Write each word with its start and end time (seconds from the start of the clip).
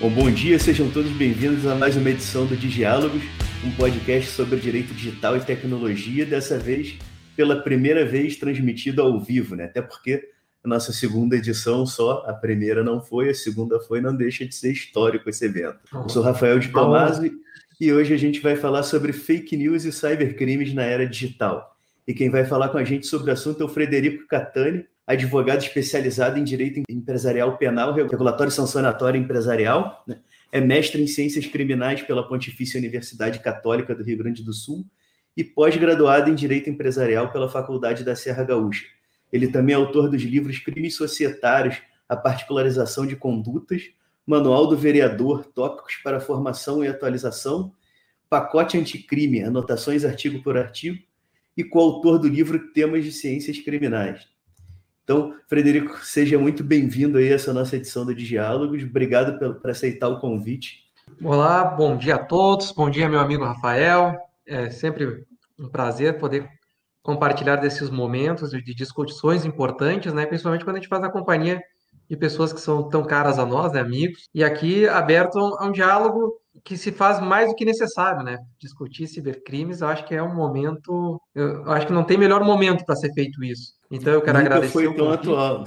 Bom, 0.00 0.10
bom 0.10 0.30
dia, 0.30 0.58
sejam 0.58 0.90
todos 0.90 1.10
bem-vindos 1.12 1.64
a 1.66 1.74
mais 1.76 1.96
uma 1.96 2.10
edição 2.10 2.44
do 2.46 2.56
Digiálogos, 2.56 3.22
um 3.64 3.70
podcast 3.76 4.28
sobre 4.32 4.58
direito 4.58 4.92
digital 4.92 5.36
e 5.36 5.40
tecnologia, 5.40 6.26
dessa 6.26 6.58
vez 6.58 6.98
pela 7.36 7.62
primeira 7.62 8.04
vez 8.04 8.36
transmitido 8.36 9.00
ao 9.00 9.20
vivo, 9.20 9.54
né? 9.54 9.64
Até 9.64 9.80
porque 9.80 10.28
a 10.64 10.68
nossa 10.68 10.92
segunda 10.92 11.36
edição 11.36 11.86
só, 11.86 12.24
a 12.26 12.32
primeira 12.32 12.82
não 12.82 13.00
foi, 13.00 13.30
a 13.30 13.34
segunda 13.34 13.78
foi, 13.80 14.00
não 14.00 14.14
deixa 14.14 14.44
de 14.44 14.54
ser 14.54 14.72
histórico 14.72 15.30
esse 15.30 15.44
evento. 15.44 15.78
Eu 15.92 16.08
sou 16.08 16.22
Rafael 16.22 16.58
de 16.58 16.68
Tomasi 16.68 17.32
e 17.80 17.92
hoje 17.92 18.12
a 18.12 18.18
gente 18.18 18.40
vai 18.40 18.56
falar 18.56 18.82
sobre 18.82 19.12
fake 19.12 19.56
news 19.56 19.84
e 19.84 19.92
cybercrimes 19.92 20.74
na 20.74 20.82
era 20.82 21.06
digital. 21.06 21.76
E 22.06 22.12
quem 22.12 22.30
vai 22.30 22.44
falar 22.44 22.68
com 22.70 22.78
a 22.78 22.84
gente 22.84 23.06
sobre 23.06 23.30
o 23.30 23.32
assunto 23.32 23.62
é 23.62 23.64
o 23.64 23.68
Frederico 23.68 24.26
Catani, 24.26 24.84
advogado 25.06 25.62
especializado 25.62 26.38
em 26.38 26.44
direito 26.44 26.82
empresarial 26.88 27.56
penal, 27.58 27.92
regulatório 27.92 28.50
e 28.50 28.54
sancionatório 28.54 29.20
empresarial, 29.20 30.02
né? 30.06 30.18
é 30.50 30.60
mestre 30.60 31.02
em 31.02 31.06
ciências 31.06 31.46
criminais 31.46 32.02
pela 32.02 32.26
Pontifícia 32.26 32.78
Universidade 32.78 33.40
Católica 33.40 33.94
do 33.94 34.02
Rio 34.02 34.18
Grande 34.18 34.42
do 34.42 34.52
Sul 34.52 34.86
e 35.36 35.42
pós-graduado 35.42 36.30
em 36.30 36.34
direito 36.34 36.70
empresarial 36.70 37.30
pela 37.32 37.48
Faculdade 37.48 38.04
da 38.04 38.14
Serra 38.14 38.44
Gaúcha. 38.44 38.86
Ele 39.32 39.48
também 39.48 39.74
é 39.74 39.76
autor 39.76 40.08
dos 40.08 40.22
livros 40.22 40.58
Crimes 40.58 40.94
Societários, 40.94 41.82
a 42.08 42.16
Particularização 42.16 43.06
de 43.06 43.16
Condutas, 43.16 43.82
Manual 44.26 44.68
do 44.68 44.76
Vereador, 44.76 45.44
Tópicos 45.44 45.96
para 45.96 46.20
Formação 46.20 46.84
e 46.84 46.88
Atualização, 46.88 47.72
Pacote 48.30 48.78
Anticrime, 48.78 49.42
Anotações 49.42 50.04
artigo 50.04 50.42
por 50.42 50.56
artigo, 50.56 51.02
e 51.56 51.62
coautor 51.62 52.18
do 52.18 52.28
livro 52.28 52.72
Temas 52.72 53.04
de 53.04 53.12
Ciências 53.12 53.58
Criminais. 53.58 54.33
Então, 55.04 55.34
Frederico, 55.46 55.98
seja 55.98 56.38
muito 56.38 56.64
bem-vindo 56.64 57.18
aí 57.18 57.30
a 57.30 57.34
essa 57.34 57.52
nossa 57.52 57.76
edição 57.76 58.06
do 58.06 58.14
Diálogos. 58.14 58.82
Obrigado 58.82 59.38
por, 59.38 59.70
aceitar 59.70 60.08
o 60.08 60.18
convite. 60.18 60.82
Olá, 61.22 61.62
bom 61.62 61.94
dia 61.98 62.14
a 62.14 62.24
todos. 62.24 62.72
Bom 62.72 62.88
dia, 62.88 63.06
meu 63.06 63.20
amigo 63.20 63.44
Rafael. 63.44 64.16
É 64.46 64.70
sempre 64.70 65.26
um 65.58 65.68
prazer 65.68 66.18
poder 66.18 66.48
compartilhar 67.02 67.56
desses 67.56 67.90
momentos 67.90 68.50
de 68.50 68.74
discussões 68.74 69.44
importantes, 69.44 70.10
né? 70.14 70.24
Principalmente 70.24 70.64
quando 70.64 70.76
a 70.76 70.80
gente 70.80 70.88
faz 70.88 71.04
a 71.04 71.10
companhia 71.10 71.62
de 72.08 72.16
pessoas 72.16 72.50
que 72.50 72.60
são 72.60 72.88
tão 72.88 73.04
caras 73.04 73.38
a 73.38 73.44
nós, 73.44 73.74
né, 73.74 73.80
amigos. 73.80 74.30
E 74.34 74.42
aqui 74.42 74.88
aberto 74.88 75.38
a 75.38 75.66
um, 75.66 75.70
diálogo 75.70 76.40
que 76.64 76.78
se 76.78 76.90
faz 76.90 77.20
mais 77.20 77.50
do 77.50 77.54
que 77.54 77.64
necessário, 77.64 78.22
né? 78.24 78.38
Discutir 78.58 79.06
cibercrimes, 79.06 79.82
eu 79.82 79.88
acho 79.88 80.06
que 80.06 80.14
é 80.14 80.22
um 80.22 80.34
momento, 80.34 81.20
eu 81.34 81.70
acho 81.70 81.86
que 81.86 81.92
não 81.92 82.04
tem 82.04 82.16
melhor 82.16 82.42
momento 82.42 82.86
para 82.86 82.96
ser 82.96 83.12
feito 83.12 83.44
isso. 83.44 83.74
Então 83.90 84.14
eu 84.14 84.22
quero 84.22 84.38
Nunca 84.38 84.50
agradecer. 84.50 84.72
foi 84.72 84.94
tão 84.94 85.12
atual. 85.12 85.64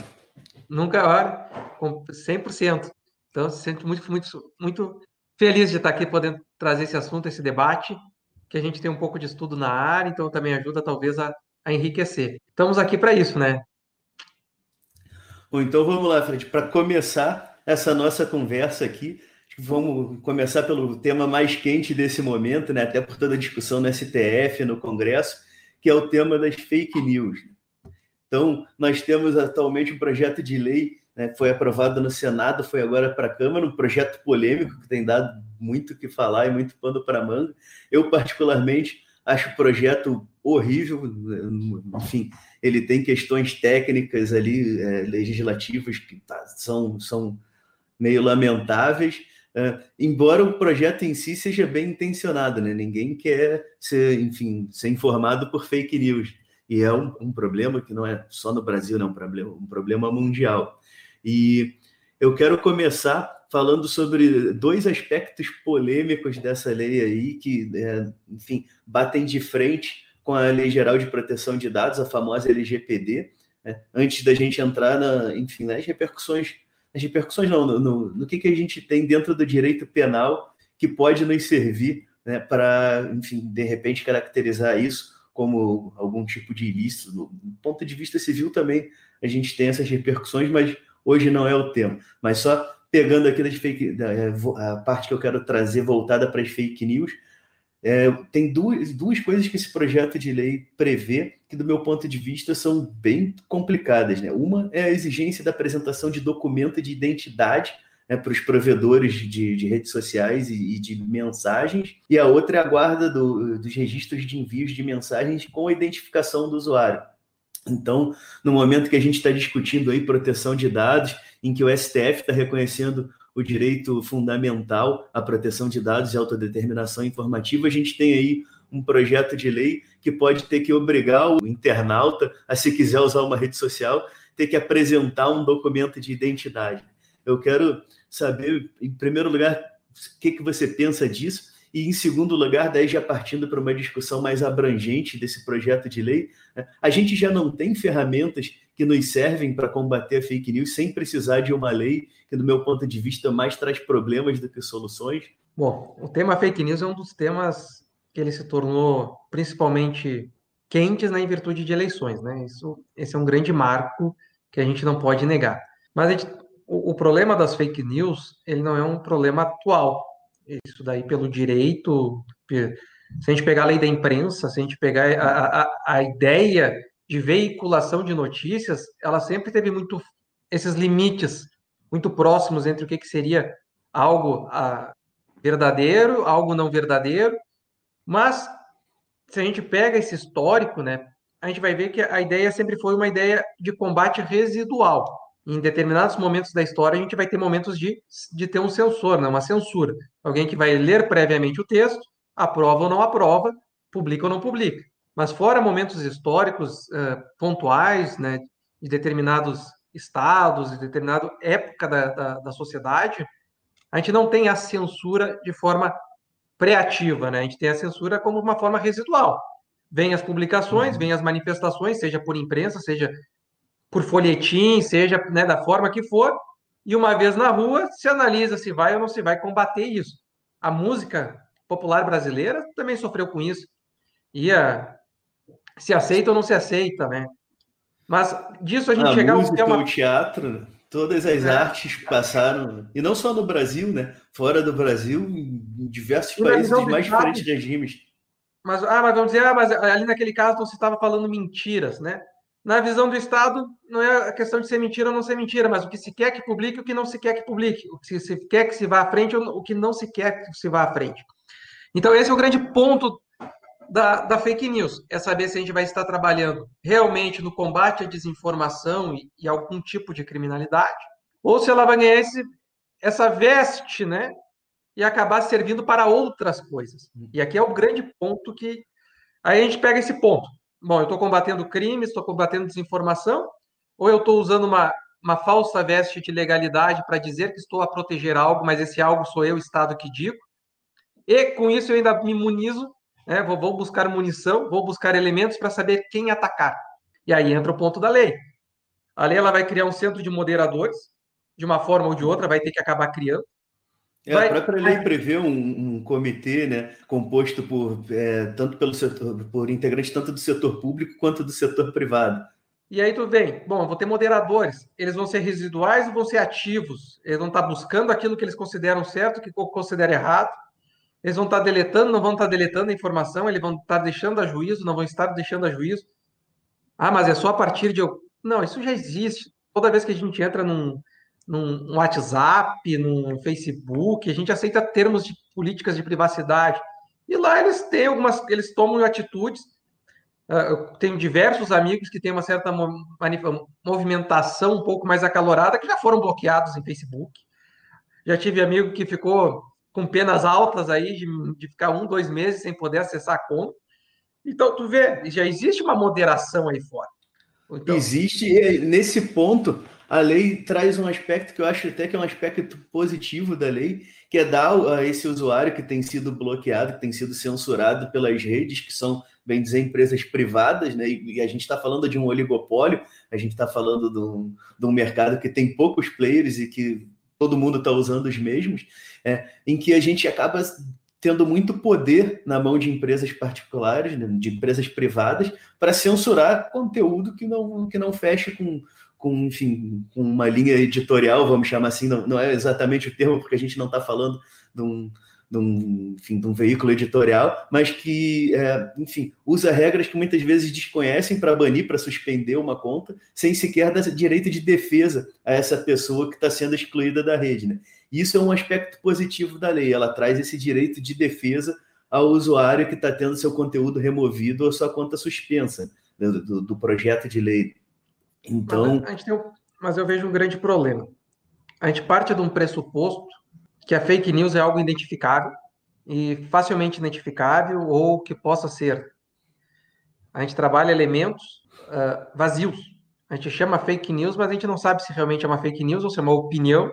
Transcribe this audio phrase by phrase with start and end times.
[0.67, 2.89] Nunca, olha, 100%.
[3.29, 4.99] Então, sinto muito, muito, muito
[5.37, 7.95] feliz de estar aqui podendo trazer esse assunto, esse debate,
[8.49, 11.31] que a gente tem um pouco de estudo na área, então também ajuda talvez a,
[11.63, 12.41] a enriquecer.
[12.49, 13.61] Estamos aqui para isso, né?
[15.51, 16.47] Bom, então vamos lá, Fred.
[16.47, 19.21] Para começar essa nossa conversa aqui,
[19.57, 22.83] vamos começar pelo tema mais quente desse momento, né?
[22.83, 25.37] até por toda a discussão no STF, no Congresso,
[25.81, 27.39] que é o tema das fake news.
[28.27, 33.09] Então, nós temos atualmente um projeto de lei, né, foi aprovado no Senado, foi agora
[33.09, 36.75] para a Câmara, um projeto polêmico que tem dado muito o que falar e muito
[36.75, 37.55] pano para manga.
[37.89, 41.03] Eu, particularmente, acho o projeto horrível,
[41.95, 42.29] enfim,
[42.61, 47.39] ele tem questões técnicas ali, é, legislativas, que tá, são, são
[47.99, 49.21] meio lamentáveis,
[49.57, 52.75] é, embora o projeto em si seja bem intencionado, né?
[52.75, 56.31] Ninguém quer ser, enfim, ser informado por fake news.
[56.69, 59.65] E é um, um problema que não é só no Brasil, é um problema, um
[59.65, 60.79] problema mundial.
[61.25, 61.73] E
[62.19, 69.25] eu quero começar falando sobre dois aspectos polêmicos dessa lei aí, que, é, enfim, batem
[69.25, 73.31] de frente com a Lei Geral de Proteção de Dados, a famosa LGPD,
[73.65, 73.81] né?
[73.91, 76.53] antes da gente entrar, na, enfim, nas repercussões,
[76.97, 80.53] nas repercussões não, no, no, no que, que a gente tem dentro do direito penal
[80.77, 86.65] que pode nos servir né, para, enfim, de repente caracterizar isso como algum tipo de
[86.65, 87.11] ilícito.
[87.11, 87.31] Do
[87.61, 88.89] ponto de vista civil também
[89.21, 90.75] a gente tem essas repercussões, mas
[91.05, 91.99] hoje não é o tema.
[92.21, 93.97] Mas só pegando aqui das fake,
[94.57, 97.11] a parte que eu quero trazer voltada para as fake news,
[97.83, 102.07] é, tem duas, duas coisas que esse projeto de lei prevê que, do meu ponto
[102.07, 104.21] de vista, são bem complicadas.
[104.21, 104.31] Né?
[104.31, 107.73] Uma é a exigência da apresentação de documento de identidade
[108.09, 112.57] né, para os provedores de, de, redes sociais e, e, de mensagens, e a outra
[112.57, 117.01] é a guarda do, dos registros de envios de mensagens com a identificação do usuário.
[117.69, 121.77] Então, no momento que a gente está discutindo aí proteção de dados, em que o
[121.77, 127.95] STF está reconhecendo o direito fundamental à proteção de dados e autodeterminação informativa, a gente
[127.95, 132.75] tem aí um projeto de lei que pode ter que obrigar o internauta a, se
[132.75, 134.03] quiser usar uma rede social,
[134.35, 136.83] ter que apresentar um documento de identidade.
[137.23, 142.35] Eu quero saber, em primeiro lugar, o que, que você pensa disso, e em segundo
[142.35, 146.89] lugar, daí já partindo para uma discussão mais abrangente desse projeto de lei, né, a
[146.89, 151.41] gente já não tem ferramentas que nos servem para combater a fake news sem precisar
[151.41, 155.25] de uma lei que, do meu ponto de vista, mais traz problemas do que soluções?
[155.55, 160.31] Bom, o tema fake news é um dos temas que ele se tornou principalmente
[160.69, 162.45] quentes né, em virtude de eleições, né?
[162.45, 164.15] Isso, esse é um grande marco
[164.51, 165.61] que a gente não pode negar.
[165.95, 166.27] Mas gente,
[166.65, 170.05] o, o, problema das fake news, ele não é um problema atual.
[170.65, 174.77] Isso daí pelo direito, se a gente pegar a lei da imprensa, se a gente
[174.77, 176.73] pegar a, a, a ideia
[177.09, 180.01] de veiculação de notícias, ela sempre teve muito
[180.51, 181.45] esses limites
[181.91, 183.53] muito próximos entre o que, que seria
[183.93, 184.93] algo ah,
[185.41, 187.37] verdadeiro, algo não verdadeiro,
[188.05, 188.47] mas
[189.29, 191.07] se a gente pega esse histórico, né,
[191.41, 195.05] a gente vai ver que a ideia sempre foi uma ideia de combate residual.
[195.45, 198.01] Em determinados momentos da história, a gente vai ter momentos de,
[198.33, 199.93] de ter um censor, né, uma censura.
[200.23, 202.01] Alguém que vai ler previamente o texto,
[202.35, 203.53] aprova ou não aprova,
[203.91, 204.83] publica ou não publica.
[205.15, 208.39] Mas fora momentos históricos uh, pontuais, né,
[208.81, 209.65] de determinados
[209.97, 213.25] estados, de determinada época da, da, da sociedade,
[213.91, 215.93] A gente não tem a censura de forma
[216.57, 217.39] preativa, né?
[217.39, 219.41] A gente tem a censura como uma forma residual.
[219.89, 220.99] Vem as publicações, uhum.
[220.99, 223.09] vem as manifestações, seja por imprensa, seja
[223.89, 226.37] por folhetim, seja né, da forma que for,
[226.85, 230.17] e uma vez na rua se analisa se vai ou não se vai combater isso.
[230.59, 233.67] A música popular brasileira também sofreu com isso.
[234.33, 234.95] Ia
[235.77, 237.25] se aceita ou não se aceita, né?
[238.07, 239.81] Mas disso a gente a chegar música, ao tema...
[239.81, 241.49] o teatro, todas as é.
[241.49, 244.15] artes passaram, e não só no Brasil, né?
[244.31, 248.07] Fora do Brasil, em diversos e países de mais diferentes regimes.
[248.65, 252.21] Mas, ah, mas vamos dizer, ah, mas ali naquele caso você estava falando mentiras, né?
[252.63, 255.69] Na visão do Estado, não é a questão de ser mentira ou não ser mentira,
[255.69, 257.87] mas o que se quer que publique e o que não se quer que publique,
[257.89, 260.43] o que se quer que se vá à frente ou o que não se quer
[260.43, 261.23] que se vá à frente.
[261.95, 263.21] Então, esse é o grande ponto
[263.89, 268.03] da, da fake news, é saber se a gente vai estar trabalhando realmente no combate
[268.03, 271.03] à desinformação e, e algum tipo de criminalidade,
[271.41, 272.43] ou se ela vai ganhar esse,
[273.01, 274.31] essa veste, né,
[274.95, 277.09] e acabar servindo para outras coisas.
[277.31, 278.83] E aqui é o grande ponto que
[279.43, 280.49] aí a gente pega esse ponto.
[280.81, 283.47] Bom, eu estou combatendo crimes, estou combatendo desinformação,
[283.95, 284.91] ou eu estou usando uma,
[285.23, 289.23] uma falsa veste de legalidade para dizer que estou a proteger algo, mas esse algo
[289.25, 290.37] sou eu, Estado, que digo.
[291.27, 292.89] E com isso eu ainda me imunizo,
[293.27, 293.43] né?
[293.43, 296.79] vou, vou buscar munição, vou buscar elementos para saber quem atacar.
[297.25, 298.33] E aí entra o ponto da lei.
[299.15, 300.95] A lei ela vai criar um centro de moderadores,
[301.57, 303.45] de uma forma ou de outra, vai ter que acabar criando.
[304.25, 308.93] É, vai, a própria lei prevê um, um, comitê, né, composto por é, tanto pelo
[308.93, 312.45] setor, por integrantes tanto do setor público quanto do setor privado.
[312.89, 316.37] E aí tu vem, bom, vou ter moderadores, eles vão ser residuais ou vão ser
[316.37, 317.19] ativos?
[317.23, 320.49] Eles vão estar buscando aquilo que eles consideram certo, que consideram errado.
[321.27, 324.47] Eles vão estar deletando, não vão estar deletando a informação, eles vão estar deixando a
[324.47, 326.05] juízo, não vão estar deixando a juízo.
[326.97, 328.01] Ah, mas é só a partir de
[328.41, 329.51] Não, isso já existe.
[329.73, 331.01] Toda vez que a gente entra num,
[331.45, 336.79] num WhatsApp, num Facebook, a gente aceita termos de políticas de privacidade.
[337.27, 339.61] E lá eles têm algumas, eles tomam atitudes.
[340.47, 342.71] Ah, eu tenho diversos amigos que têm uma certa
[343.83, 347.37] movimentação um pouco mais acalorada que já foram bloqueados em Facebook.
[348.25, 349.61] Já tive amigo que ficou
[349.97, 351.25] com penas altas aí de,
[351.57, 353.73] de ficar um, dois meses sem poder acessar a conta.
[354.45, 357.09] Então, tu vê, já existe uma moderação aí fora.
[357.71, 362.19] Então, existe, nesse ponto, a lei traz um aspecto que eu acho até que é
[362.19, 366.93] um aspecto positivo da lei, que é dar a esse usuário que tem sido bloqueado,
[366.93, 371.09] que tem sido censurado pelas redes, que são, bem dizer, empresas privadas, né?
[371.09, 373.01] E a gente está falando de um oligopólio,
[373.31, 377.09] a gente está falando de um, de um mercado que tem poucos players e que
[377.39, 378.85] todo mundo está usando os mesmos,
[379.23, 380.61] é, em que a gente acaba
[381.19, 387.35] tendo muito poder na mão de empresas particulares, né, de empresas privadas, para censurar conteúdo
[387.35, 388.81] que não, que não fecha com,
[389.17, 393.39] com, enfim, com uma linha editorial, vamos chamar assim, não, não é exatamente o termo,
[393.39, 394.39] porque a gente não está falando
[394.73, 395.11] de um,
[395.49, 400.41] de um, enfim, de um veículo editorial, mas que, é, enfim, usa regras que muitas
[400.41, 405.53] vezes desconhecem para banir, para suspender uma conta, sem sequer dar direito de defesa a
[405.53, 407.65] essa pessoa que está sendo excluída da rede.
[407.65, 407.79] Né?
[408.11, 411.77] Isso é um aspecto positivo da lei, ela traz esse direito de defesa
[412.11, 416.75] ao usuário que está tendo seu conteúdo removido ou sua conta suspensa né, do, do
[416.75, 417.75] projeto de lei.
[418.43, 419.01] Então.
[419.01, 419.39] Mas, um,
[419.81, 421.07] mas eu vejo um grande problema.
[421.79, 423.27] A gente parte de um pressuposto
[423.87, 425.51] que a fake news é algo identificável
[426.05, 429.13] e facilmente identificável ou que possa ser.
[430.33, 431.43] A gente trabalha elementos
[431.87, 432.77] uh, vazios.
[433.29, 435.83] A gente chama fake news, mas a gente não sabe se realmente é uma fake
[435.83, 436.91] news ou se é uma opinião,